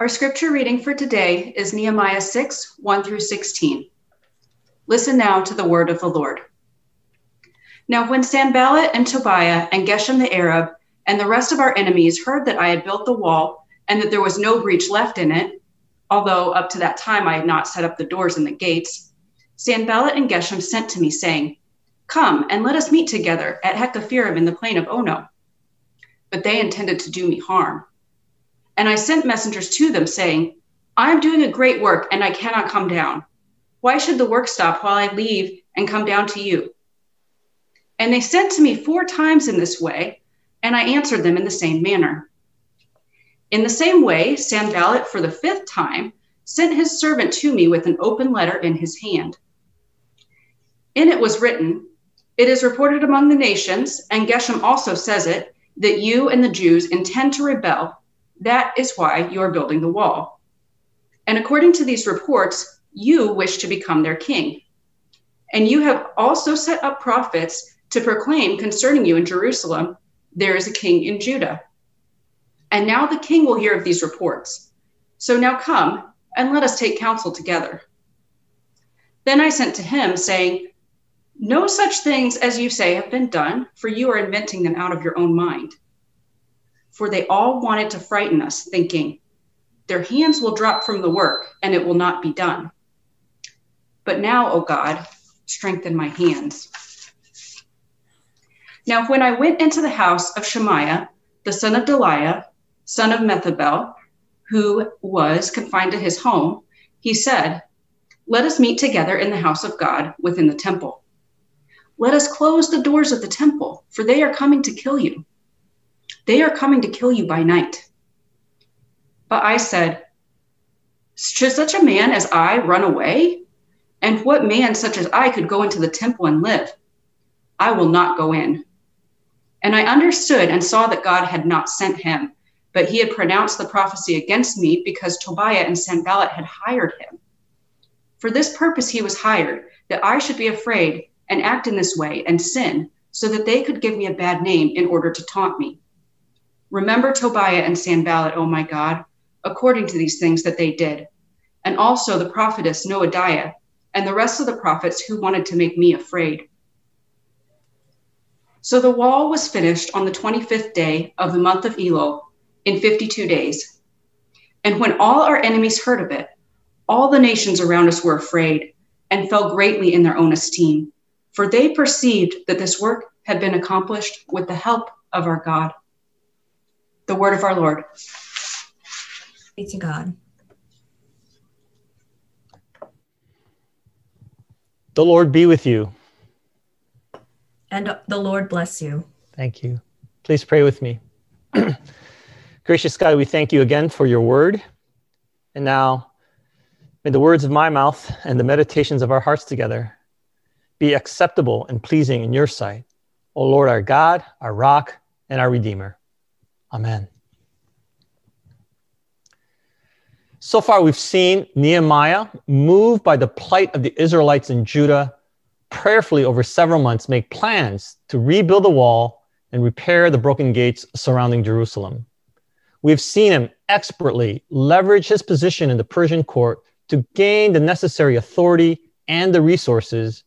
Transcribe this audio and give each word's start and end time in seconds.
Our 0.00 0.08
scripture 0.08 0.52
reading 0.52 0.80
for 0.80 0.94
today 0.94 1.52
is 1.56 1.72
Nehemiah 1.72 2.20
6 2.20 2.74
1 2.78 3.02
through 3.02 3.18
16. 3.18 3.90
Listen 4.86 5.18
now 5.18 5.42
to 5.42 5.54
the 5.54 5.66
word 5.66 5.90
of 5.90 5.98
the 5.98 6.06
Lord. 6.06 6.38
Now, 7.88 8.08
when 8.08 8.22
Sanballat 8.22 8.92
and 8.94 9.04
Tobiah 9.04 9.66
and 9.72 9.88
Geshem 9.88 10.20
the 10.20 10.32
Arab 10.32 10.70
and 11.08 11.18
the 11.18 11.26
rest 11.26 11.50
of 11.50 11.58
our 11.58 11.76
enemies 11.76 12.24
heard 12.24 12.46
that 12.46 12.60
I 12.60 12.68
had 12.68 12.84
built 12.84 13.06
the 13.06 13.12
wall 13.12 13.66
and 13.88 14.00
that 14.00 14.12
there 14.12 14.22
was 14.22 14.38
no 14.38 14.60
breach 14.60 14.88
left 14.88 15.18
in 15.18 15.32
it, 15.32 15.60
although 16.10 16.52
up 16.52 16.70
to 16.70 16.78
that 16.78 16.96
time 16.96 17.26
I 17.26 17.34
had 17.34 17.46
not 17.46 17.66
set 17.66 17.82
up 17.82 17.96
the 17.96 18.04
doors 18.04 18.36
and 18.36 18.46
the 18.46 18.52
gates, 18.52 19.12
Sanballat 19.56 20.14
and 20.14 20.30
Geshem 20.30 20.62
sent 20.62 20.88
to 20.90 21.00
me, 21.00 21.10
saying, 21.10 21.56
Come 22.06 22.46
and 22.50 22.62
let 22.62 22.76
us 22.76 22.92
meet 22.92 23.08
together 23.08 23.58
at 23.64 23.74
Hakkephirim 23.74 24.36
in 24.36 24.44
the 24.44 24.52
plain 24.52 24.76
of 24.76 24.86
Ono. 24.86 25.28
But 26.30 26.44
they 26.44 26.60
intended 26.60 27.00
to 27.00 27.10
do 27.10 27.26
me 27.26 27.40
harm. 27.40 27.84
And 28.78 28.88
I 28.88 28.94
sent 28.94 29.26
messengers 29.26 29.70
to 29.70 29.90
them, 29.90 30.06
saying, 30.06 30.54
I 30.96 31.10
am 31.10 31.18
doing 31.18 31.42
a 31.42 31.50
great 31.50 31.82
work, 31.82 32.06
and 32.12 32.22
I 32.22 32.30
cannot 32.30 32.70
come 32.70 32.86
down. 32.86 33.24
Why 33.80 33.98
should 33.98 34.18
the 34.18 34.28
work 34.28 34.46
stop 34.46 34.84
while 34.84 34.94
I 34.94 35.12
leave 35.12 35.62
and 35.76 35.88
come 35.88 36.04
down 36.04 36.28
to 36.28 36.40
you? 36.40 36.72
And 37.98 38.12
they 38.12 38.20
sent 38.20 38.52
to 38.52 38.62
me 38.62 38.76
four 38.76 39.04
times 39.04 39.48
in 39.48 39.58
this 39.58 39.80
way, 39.80 40.22
and 40.62 40.76
I 40.76 40.84
answered 40.84 41.24
them 41.24 41.36
in 41.36 41.44
the 41.44 41.50
same 41.50 41.82
manner. 41.82 42.30
In 43.50 43.64
the 43.64 43.68
same 43.68 44.04
way, 44.04 44.36
Sanballat, 44.36 45.08
for 45.08 45.20
the 45.20 45.30
fifth 45.30 45.68
time, 45.68 46.12
sent 46.44 46.76
his 46.76 47.00
servant 47.00 47.32
to 47.32 47.52
me 47.52 47.66
with 47.66 47.86
an 47.86 47.96
open 47.98 48.32
letter 48.32 48.58
in 48.58 48.74
his 48.74 49.00
hand. 49.00 49.38
In 50.94 51.08
it 51.08 51.18
was 51.18 51.40
written, 51.40 51.88
It 52.36 52.48
is 52.48 52.62
reported 52.62 53.02
among 53.02 53.28
the 53.28 53.34
nations, 53.34 54.02
and 54.12 54.28
Geshem 54.28 54.62
also 54.62 54.94
says 54.94 55.26
it, 55.26 55.52
that 55.78 55.98
you 55.98 56.28
and 56.28 56.44
the 56.44 56.48
Jews 56.48 56.86
intend 56.86 57.32
to 57.32 57.42
rebel 57.42 57.98
that 58.40 58.74
is 58.78 58.92
why 58.96 59.28
you 59.28 59.40
are 59.40 59.50
building 59.50 59.80
the 59.80 59.88
wall. 59.88 60.40
And 61.26 61.38
according 61.38 61.72
to 61.74 61.84
these 61.84 62.06
reports, 62.06 62.80
you 62.92 63.32
wish 63.32 63.58
to 63.58 63.66
become 63.66 64.02
their 64.02 64.16
king. 64.16 64.62
And 65.52 65.68
you 65.68 65.80
have 65.82 66.08
also 66.16 66.54
set 66.54 66.82
up 66.84 67.00
prophets 67.00 67.76
to 67.90 68.00
proclaim 68.00 68.58
concerning 68.58 69.04
you 69.04 69.16
in 69.16 69.24
Jerusalem, 69.24 69.96
there 70.34 70.56
is 70.56 70.68
a 70.68 70.72
king 70.72 71.04
in 71.04 71.20
Judah. 71.20 71.62
And 72.70 72.86
now 72.86 73.06
the 73.06 73.18
king 73.18 73.46
will 73.46 73.58
hear 73.58 73.74
of 73.74 73.84
these 73.84 74.02
reports. 74.02 74.70
So 75.16 75.38
now 75.38 75.58
come 75.58 76.12
and 76.36 76.52
let 76.52 76.62
us 76.62 76.78
take 76.78 76.98
counsel 76.98 77.32
together. 77.32 77.82
Then 79.24 79.40
I 79.40 79.48
sent 79.48 79.74
to 79.76 79.82
him, 79.82 80.16
saying, 80.16 80.68
No 81.38 81.66
such 81.66 82.00
things 82.00 82.36
as 82.36 82.58
you 82.58 82.70
say 82.70 82.94
have 82.94 83.10
been 83.10 83.28
done, 83.28 83.68
for 83.74 83.88
you 83.88 84.10
are 84.10 84.18
inventing 84.18 84.62
them 84.62 84.76
out 84.76 84.92
of 84.92 85.02
your 85.02 85.18
own 85.18 85.34
mind 85.34 85.74
for 86.98 87.08
they 87.08 87.28
all 87.28 87.60
wanted 87.60 87.90
to 87.90 88.00
frighten 88.00 88.42
us, 88.42 88.64
thinking, 88.64 89.20
Their 89.86 90.02
hands 90.02 90.40
will 90.40 90.56
drop 90.56 90.82
from 90.82 91.00
the 91.00 91.08
work, 91.08 91.46
and 91.62 91.72
it 91.72 91.86
will 91.86 91.94
not 91.94 92.22
be 92.22 92.32
done. 92.32 92.72
But 94.04 94.18
now, 94.18 94.50
O 94.50 94.62
God, 94.62 95.06
strengthen 95.46 95.94
my 95.94 96.08
hands. 96.08 96.68
Now, 98.84 99.06
when 99.06 99.22
I 99.22 99.30
went 99.30 99.60
into 99.60 99.80
the 99.80 99.88
house 99.88 100.36
of 100.36 100.44
Shemaiah, 100.44 101.08
the 101.44 101.52
son 101.52 101.76
of 101.76 101.84
Delaiah, 101.84 102.46
son 102.84 103.12
of 103.12 103.20
Methabel, 103.20 103.94
who 104.48 104.90
was 105.00 105.52
confined 105.52 105.92
to 105.92 106.00
his 106.00 106.20
home, 106.20 106.62
he 106.98 107.14
said, 107.14 107.62
Let 108.26 108.44
us 108.44 108.58
meet 108.58 108.76
together 108.76 109.16
in 109.16 109.30
the 109.30 109.36
house 109.36 109.62
of 109.62 109.78
God 109.78 110.14
within 110.18 110.48
the 110.48 110.54
temple. 110.54 111.04
Let 111.96 112.14
us 112.14 112.26
close 112.26 112.70
the 112.70 112.82
doors 112.82 113.12
of 113.12 113.20
the 113.20 113.28
temple, 113.28 113.84
for 113.90 114.02
they 114.02 114.20
are 114.24 114.34
coming 114.34 114.62
to 114.62 114.74
kill 114.74 114.98
you. 114.98 115.24
They 116.28 116.42
are 116.42 116.54
coming 116.54 116.82
to 116.82 116.88
kill 116.88 117.10
you 117.10 117.26
by 117.26 117.42
night. 117.42 117.88
But 119.30 119.44
I 119.44 119.56
said, 119.56 120.04
Should 121.14 121.52
such 121.52 121.72
a 121.72 121.82
man 121.82 122.12
as 122.12 122.26
I 122.30 122.58
run 122.58 122.84
away? 122.84 123.44
And 124.02 124.22
what 124.26 124.44
man 124.44 124.74
such 124.74 124.98
as 124.98 125.08
I 125.10 125.30
could 125.30 125.48
go 125.48 125.62
into 125.62 125.80
the 125.80 125.88
temple 125.88 126.26
and 126.26 126.42
live? 126.42 126.70
I 127.58 127.72
will 127.72 127.88
not 127.88 128.18
go 128.18 128.34
in. 128.34 128.66
And 129.62 129.74
I 129.74 129.90
understood 129.90 130.50
and 130.50 130.62
saw 130.62 130.86
that 130.88 131.02
God 131.02 131.24
had 131.24 131.46
not 131.46 131.70
sent 131.70 131.96
him, 131.96 132.34
but 132.74 132.90
he 132.90 132.98
had 132.98 133.16
pronounced 133.16 133.56
the 133.56 133.64
prophecy 133.64 134.16
against 134.16 134.58
me 134.58 134.82
because 134.84 135.16
Tobiah 135.16 135.64
and 135.64 135.78
Sanballat 135.78 136.32
had 136.32 136.44
hired 136.44 136.92
him. 137.00 137.18
For 138.18 138.30
this 138.30 138.54
purpose 138.54 138.90
he 138.90 139.00
was 139.00 139.18
hired, 139.18 139.64
that 139.88 140.04
I 140.04 140.18
should 140.18 140.36
be 140.36 140.48
afraid 140.48 141.04
and 141.30 141.42
act 141.42 141.68
in 141.68 141.74
this 141.74 141.96
way 141.96 142.22
and 142.26 142.38
sin, 142.38 142.90
so 143.12 143.28
that 143.28 143.46
they 143.46 143.62
could 143.62 143.80
give 143.80 143.96
me 143.96 144.08
a 144.08 144.12
bad 144.12 144.42
name 144.42 144.76
in 144.76 144.88
order 144.88 145.10
to 145.10 145.24
taunt 145.24 145.58
me. 145.58 145.80
Remember 146.70 147.12
Tobiah 147.12 147.62
and 147.62 147.78
Sanballat, 147.78 148.36
O 148.36 148.44
my 148.44 148.62
God, 148.62 149.04
according 149.44 149.86
to 149.86 149.98
these 149.98 150.18
things 150.18 150.42
that 150.42 150.58
they 150.58 150.72
did, 150.72 151.06
and 151.64 151.78
also 151.78 152.18
the 152.18 152.30
prophetess 152.30 152.86
Noadiah, 152.86 153.52
and 153.94 154.06
the 154.06 154.14
rest 154.14 154.40
of 154.40 154.46
the 154.46 154.56
prophets 154.56 155.00
who 155.00 155.20
wanted 155.20 155.46
to 155.46 155.56
make 155.56 155.78
me 155.78 155.94
afraid. 155.94 156.48
So 158.60 158.80
the 158.80 158.90
wall 158.90 159.30
was 159.30 159.48
finished 159.48 159.90
on 159.94 160.04
the 160.04 160.10
25th 160.10 160.74
day 160.74 161.14
of 161.16 161.32
the 161.32 161.38
month 161.38 161.64
of 161.64 161.76
Elul 161.76 162.20
in 162.64 162.80
52 162.80 163.26
days. 163.26 163.80
And 164.62 164.78
when 164.78 165.00
all 165.00 165.22
our 165.22 165.38
enemies 165.38 165.82
heard 165.82 166.02
of 166.02 166.10
it, 166.10 166.28
all 166.86 167.08
the 167.10 167.18
nations 167.18 167.60
around 167.60 167.88
us 167.88 168.04
were 168.04 168.16
afraid 168.16 168.74
and 169.10 169.30
fell 169.30 169.54
greatly 169.54 169.94
in 169.94 170.02
their 170.02 170.18
own 170.18 170.32
esteem, 170.32 170.92
for 171.32 171.48
they 171.48 171.70
perceived 171.70 172.34
that 172.46 172.58
this 172.58 172.80
work 172.80 173.06
had 173.22 173.40
been 173.40 173.54
accomplished 173.54 174.24
with 174.28 174.48
the 174.48 174.54
help 174.54 174.90
of 175.12 175.26
our 175.26 175.42
God. 175.42 175.72
The 177.08 177.14
word 177.14 177.32
of 177.32 177.42
our 177.42 177.56
Lord. 177.56 177.84
Be 179.56 179.64
to 179.66 179.78
God. 179.78 180.14
The 184.92 185.04
Lord 185.04 185.32
be 185.32 185.46
with 185.46 185.64
you. 185.64 185.90
And 187.70 187.96
the 188.08 188.18
Lord 188.18 188.48
bless 188.48 188.82
you. 188.82 189.04
Thank 189.32 189.62
you. 189.62 189.80
Please 190.22 190.44
pray 190.44 190.62
with 190.62 190.82
me. 190.82 191.00
Gracious 192.64 192.96
God, 192.96 193.16
we 193.16 193.24
thank 193.24 193.52
you 193.52 193.62
again 193.62 193.88
for 193.88 194.06
your 194.06 194.20
word. 194.20 194.62
And 195.54 195.64
now, 195.64 196.12
may 197.04 197.10
the 197.10 197.20
words 197.20 197.42
of 197.42 197.50
my 197.50 197.70
mouth 197.70 198.10
and 198.24 198.38
the 198.38 198.44
meditations 198.44 199.00
of 199.00 199.10
our 199.10 199.20
hearts 199.20 199.44
together 199.44 199.92
be 200.78 200.94
acceptable 200.94 201.66
and 201.68 201.82
pleasing 201.82 202.22
in 202.22 202.32
your 202.32 202.46
sight, 202.46 202.84
O 203.34 203.44
Lord, 203.44 203.68
our 203.68 203.82
God, 203.82 204.22
our 204.40 204.52
rock, 204.54 204.94
and 205.30 205.40
our 205.40 205.50
Redeemer. 205.50 205.97
Amen. 206.72 207.08
So 210.40 210.60
far, 210.60 210.82
we've 210.82 210.96
seen 210.96 211.46
Nehemiah, 211.54 212.26
moved 212.46 213.02
by 213.02 213.16
the 213.16 213.26
plight 213.26 213.74
of 213.74 213.82
the 213.82 213.94
Israelites 214.00 214.50
in 214.50 214.64
Judah, 214.64 215.14
prayerfully 215.70 216.24
over 216.24 216.42
several 216.42 216.80
months 216.80 217.08
make 217.08 217.30
plans 217.30 217.96
to 218.08 218.18
rebuild 218.18 218.64
the 218.64 218.70
wall 218.70 219.24
and 219.52 219.62
repair 219.62 220.10
the 220.10 220.18
broken 220.18 220.52
gates 220.52 220.86
surrounding 220.94 221.42
Jerusalem. 221.42 222.06
We've 222.82 223.00
seen 223.00 223.32
him 223.32 223.50
expertly 223.68 224.44
leverage 224.50 225.08
his 225.08 225.22
position 225.22 225.70
in 225.70 225.76
the 225.76 225.84
Persian 225.84 226.22
court 226.22 226.60
to 226.88 227.04
gain 227.14 227.52
the 227.52 227.60
necessary 227.60 228.16
authority 228.16 228.80
and 229.08 229.34
the 229.34 229.42
resources 229.42 230.24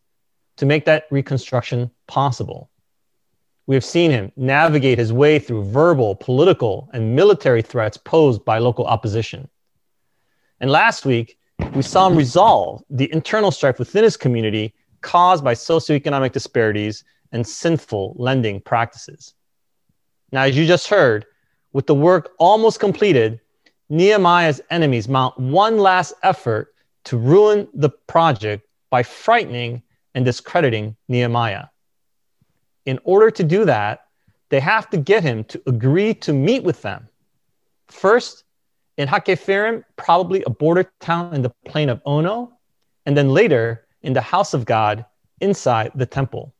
to 0.57 0.65
make 0.65 0.85
that 0.85 1.05
reconstruction 1.11 1.91
possible. 2.07 2.70
We 3.71 3.75
have 3.75 3.85
seen 3.85 4.11
him 4.11 4.33
navigate 4.35 4.97
his 4.97 5.13
way 5.13 5.39
through 5.39 5.63
verbal, 5.63 6.13
political, 6.13 6.89
and 6.91 7.15
military 7.15 7.61
threats 7.61 7.95
posed 7.95 8.43
by 8.43 8.57
local 8.57 8.85
opposition. 8.85 9.47
And 10.59 10.69
last 10.69 11.05
week, 11.05 11.37
we 11.73 11.81
saw 11.81 12.09
him 12.09 12.17
resolve 12.17 12.83
the 12.89 13.09
internal 13.13 13.49
strife 13.49 13.79
within 13.79 14.03
his 14.03 14.17
community 14.17 14.73
caused 14.99 15.41
by 15.41 15.53
socioeconomic 15.53 16.33
disparities 16.33 17.05
and 17.31 17.47
sinful 17.47 18.13
lending 18.17 18.59
practices. 18.59 19.35
Now, 20.33 20.41
as 20.41 20.57
you 20.57 20.65
just 20.67 20.89
heard, 20.89 21.25
with 21.71 21.87
the 21.87 21.95
work 21.95 22.31
almost 22.39 22.81
completed, 22.81 23.39
Nehemiah's 23.87 24.59
enemies 24.69 25.07
mount 25.07 25.39
one 25.39 25.77
last 25.77 26.13
effort 26.23 26.75
to 27.05 27.17
ruin 27.17 27.69
the 27.73 27.91
project 28.07 28.67
by 28.89 29.01
frightening 29.01 29.81
and 30.13 30.25
discrediting 30.25 30.97
Nehemiah 31.07 31.67
in 32.85 32.99
order 33.03 33.31
to 33.31 33.43
do 33.43 33.65
that, 33.65 34.07
they 34.49 34.59
have 34.59 34.89
to 34.89 34.97
get 34.97 35.23
him 35.23 35.43
to 35.45 35.61
agree 35.67 36.13
to 36.15 36.33
meet 36.33 36.63
with 36.63 36.81
them. 36.81 37.07
First, 37.87 38.43
in 38.97 39.07
Hakkephirim, 39.07 39.83
probably 39.95 40.43
a 40.43 40.49
border 40.49 40.91
town 40.99 41.33
in 41.33 41.41
the 41.41 41.51
plain 41.65 41.89
of 41.89 42.01
Ono, 42.05 42.53
and 43.05 43.15
then 43.15 43.29
later 43.29 43.85
in 44.01 44.13
the 44.13 44.21
house 44.21 44.53
of 44.53 44.65
God 44.65 45.05
inside 45.39 45.91
the 45.95 46.05
temple. 46.05 46.53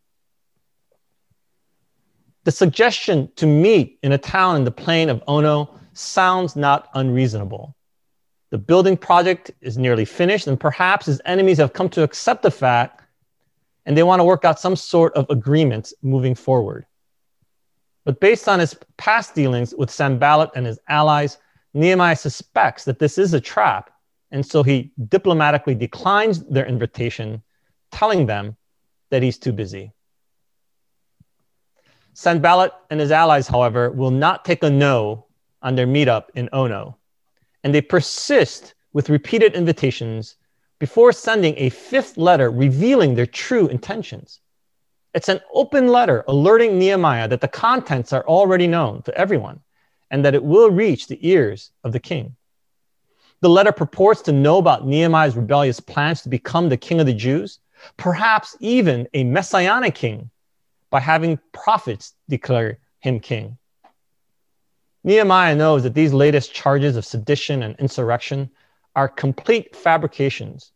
The 2.44 2.51
suggestion 2.51 3.29
to 3.35 3.45
meet 3.45 4.00
in 4.01 4.13
a 4.13 4.17
town 4.17 4.56
in 4.56 4.63
the 4.63 4.71
plain 4.71 5.09
of 5.09 5.21
Ono 5.27 5.69
sounds 5.94 6.56
not 6.56 6.89
unreasonable. 6.95 7.75
The 8.50 8.57
building 8.57 8.97
project 8.97 9.51
is 9.62 9.77
nearly 9.77 10.06
finished, 10.06 10.47
and 10.47 10.59
perhaps 10.59 11.06
his 11.06 11.21
enemies 11.25 11.57
have 11.57 11.74
come 11.74 11.89
to 11.89 12.03
accept 12.03 12.41
the 12.41 12.51
fact 12.51 13.00
and 13.85 13.97
they 13.97 14.03
want 14.03 14.19
to 14.19 14.23
work 14.23 14.45
out 14.45 14.59
some 14.59 14.75
sort 14.75 15.13
of 15.13 15.29
agreement 15.29 15.93
moving 16.01 16.35
forward. 16.35 16.85
But 18.03 18.19
based 18.19 18.47
on 18.47 18.59
his 18.59 18.75
past 18.97 19.35
dealings 19.35 19.73
with 19.75 19.91
Sanballat 19.91 20.51
and 20.55 20.65
his 20.65 20.79
allies, 20.87 21.37
Nehemiah 21.73 22.15
suspects 22.15 22.85
that 22.85 22.99
this 22.99 23.17
is 23.17 23.33
a 23.33 23.41
trap, 23.41 23.91
and 24.31 24.45
so 24.45 24.63
he 24.63 24.91
diplomatically 25.07 25.75
declines 25.75 26.43
their 26.45 26.65
invitation, 26.65 27.43
telling 27.91 28.25
them 28.25 28.57
that 29.09 29.23
he's 29.23 29.37
too 29.37 29.51
busy. 29.51 29.91
Sanballat 32.13 32.73
and 32.89 32.99
his 32.99 33.11
allies, 33.11 33.47
however, 33.47 33.91
will 33.91 34.11
not 34.11 34.43
take 34.43 34.63
a 34.63 34.69
no 34.69 35.27
on 35.61 35.75
their 35.75 35.87
meetup 35.87 36.25
in 36.35 36.49
Ono, 36.51 36.97
and 37.63 37.73
they 37.73 37.81
persist 37.81 38.73
with 38.93 39.09
repeated 39.09 39.53
invitations 39.53 40.35
before 40.81 41.11
sending 41.11 41.53
a 41.57 41.69
fifth 41.69 42.17
letter 42.17 42.49
revealing 42.49 43.13
their 43.13 43.27
true 43.27 43.67
intentions. 43.67 44.41
It's 45.13 45.29
an 45.29 45.39
open 45.53 45.89
letter 45.89 46.23
alerting 46.27 46.79
Nehemiah 46.79 47.27
that 47.27 47.39
the 47.39 47.47
contents 47.47 48.11
are 48.13 48.27
already 48.27 48.65
known 48.65 49.03
to 49.03 49.15
everyone 49.15 49.59
and 50.09 50.25
that 50.25 50.33
it 50.33 50.43
will 50.43 50.71
reach 50.71 51.05
the 51.05 51.19
ears 51.21 51.69
of 51.83 51.91
the 51.91 51.99
king. 51.99 52.35
The 53.41 53.49
letter 53.49 53.71
purports 53.71 54.23
to 54.23 54.31
know 54.31 54.57
about 54.57 54.87
Nehemiah's 54.87 55.35
rebellious 55.35 55.79
plans 55.79 56.23
to 56.23 56.29
become 56.29 56.67
the 56.67 56.77
king 56.77 56.99
of 56.99 57.05
the 57.05 57.13
Jews, 57.13 57.59
perhaps 57.97 58.57
even 58.59 59.07
a 59.13 59.23
messianic 59.23 59.93
king, 59.93 60.31
by 60.89 60.99
having 60.99 61.37
prophets 61.51 62.15
declare 62.27 62.79
him 63.01 63.19
king. 63.19 63.59
Nehemiah 65.03 65.55
knows 65.55 65.83
that 65.83 65.93
these 65.93 66.11
latest 66.11 66.55
charges 66.55 66.95
of 66.95 67.05
sedition 67.05 67.61
and 67.61 67.75
insurrection 67.75 68.49
are 68.95 69.07
complete 69.07 69.75
fabrications 69.75 70.71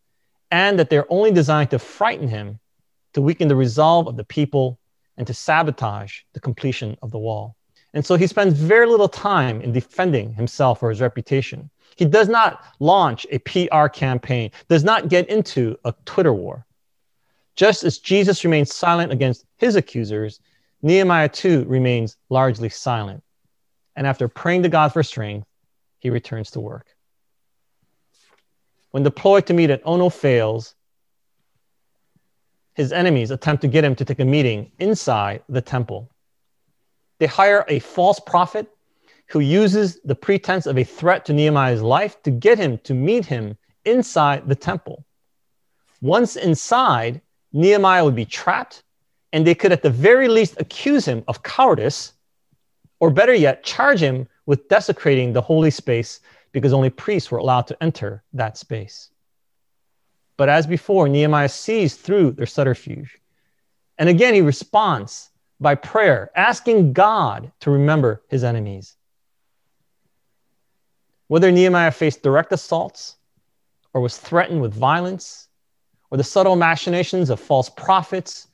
and 0.51 0.79
that 0.79 0.89
they're 0.89 1.11
only 1.11 1.31
designed 1.31 1.71
to 1.71 1.79
frighten 1.79 2.27
him 2.27 2.59
to 3.15 3.21
weaken 3.21 3.47
the 3.47 3.55
resolve 3.55 4.07
of 4.07 4.17
the 4.17 4.25
people, 4.25 4.77
and 5.17 5.25
to 5.25 5.33
sabotage 5.33 6.19
the 6.33 6.39
completion 6.41 6.97
of 7.01 7.11
the 7.11 7.17
wall. 7.17 7.55
And 7.93 8.05
so 8.05 8.15
he 8.15 8.27
spends 8.27 8.59
very 8.59 8.85
little 8.85 9.07
time 9.07 9.61
in 9.61 9.71
defending 9.71 10.33
himself 10.33 10.83
or 10.83 10.89
his 10.89 10.99
reputation. 10.99 11.69
He 11.95 12.03
does 12.03 12.27
not 12.27 12.61
launch 12.81 13.25
a 13.31 13.37
PR 13.39 13.87
campaign, 13.87 14.51
does 14.67 14.83
not 14.83 15.07
get 15.07 15.29
into 15.29 15.77
a 15.85 15.93
Twitter 16.03 16.33
war. 16.33 16.65
Just 17.55 17.85
as 17.85 17.99
Jesus 17.99 18.43
remains 18.43 18.75
silent 18.75 19.13
against 19.13 19.45
his 19.57 19.77
accusers, 19.77 20.41
Nehemiah 20.81 21.29
too 21.29 21.63
remains 21.69 22.17
largely 22.29 22.67
silent. 22.67 23.23
And 23.95 24.05
after 24.05 24.27
praying 24.27 24.63
to 24.63 24.69
God 24.69 24.91
for 24.91 25.03
strength, 25.03 25.47
he 25.99 26.09
returns 26.09 26.51
to 26.51 26.59
work. 26.59 26.87
When 28.95 29.03
the 29.03 29.11
ploy 29.11 29.41
to 29.41 29.53
meet 29.53 29.71
at 29.71 29.81
Ono 29.83 30.07
fails, 30.07 30.73
his 32.75 32.93
enemies 32.93 33.29
attempt 33.29 33.59
to 33.63 33.67
get 33.67 33.83
him 33.83 33.93
to 33.95 34.05
take 34.05 34.21
a 34.21 34.23
meeting 34.23 34.71
inside 34.79 35.43
the 35.49 35.59
temple. 35.59 36.09
They 37.19 37.25
hire 37.25 37.65
a 37.67 37.79
false 37.79 38.21
prophet 38.21 38.67
who 39.27 39.41
uses 39.41 39.99
the 40.05 40.15
pretense 40.15 40.65
of 40.65 40.77
a 40.77 40.85
threat 40.85 41.25
to 41.25 41.33
Nehemiah's 41.33 41.81
life 41.81 42.23
to 42.23 42.31
get 42.31 42.57
him 42.57 42.77
to 42.85 42.93
meet 42.93 43.25
him 43.25 43.57
inside 43.83 44.47
the 44.47 44.55
temple. 44.55 45.03
Once 45.99 46.37
inside, 46.37 47.19
Nehemiah 47.51 48.05
would 48.05 48.15
be 48.15 48.23
trapped, 48.23 48.81
and 49.33 49.45
they 49.45 49.55
could 49.55 49.73
at 49.73 49.83
the 49.83 49.89
very 49.89 50.29
least 50.29 50.55
accuse 50.57 51.03
him 51.03 51.21
of 51.27 51.43
cowardice, 51.43 52.13
or 53.01 53.09
better 53.09 53.33
yet, 53.33 53.61
charge 53.61 53.99
him 53.99 54.29
with 54.45 54.69
desecrating 54.69 55.33
the 55.33 55.41
holy 55.41 55.69
space 55.69 56.21
because 56.55 56.71
only 56.71 56.89
priests 56.89 57.29
were 57.29 57.37
allowed 57.37 57.67
to 57.67 57.83
enter 57.83 58.23
that 58.31 58.57
space. 58.57 59.09
But 60.37 60.47
as 60.47 60.65
before, 60.65 61.09
Nehemiah 61.09 61.49
sees 61.49 61.97
through 61.97 62.31
their 62.31 62.45
subterfuge. 62.45 63.19
And 63.97 64.07
again, 64.07 64.33
he 64.33 64.39
responds 64.39 65.31
by 65.59 65.75
prayer, 65.75 66.31
asking 66.33 66.93
God 66.93 67.51
to 67.59 67.71
remember 67.71 68.23
his 68.29 68.45
enemies. 68.45 68.95
Whether 71.27 71.51
Nehemiah 71.51 71.91
faced 71.91 72.23
direct 72.23 72.53
assaults 72.53 73.17
or 73.93 73.99
was 73.99 74.17
threatened 74.17 74.61
with 74.61 74.73
violence 74.73 75.49
or 76.09 76.17
the 76.17 76.23
subtle 76.23 76.55
machinations 76.55 77.29
of 77.29 77.41
false 77.41 77.69
prophets, 77.69 78.47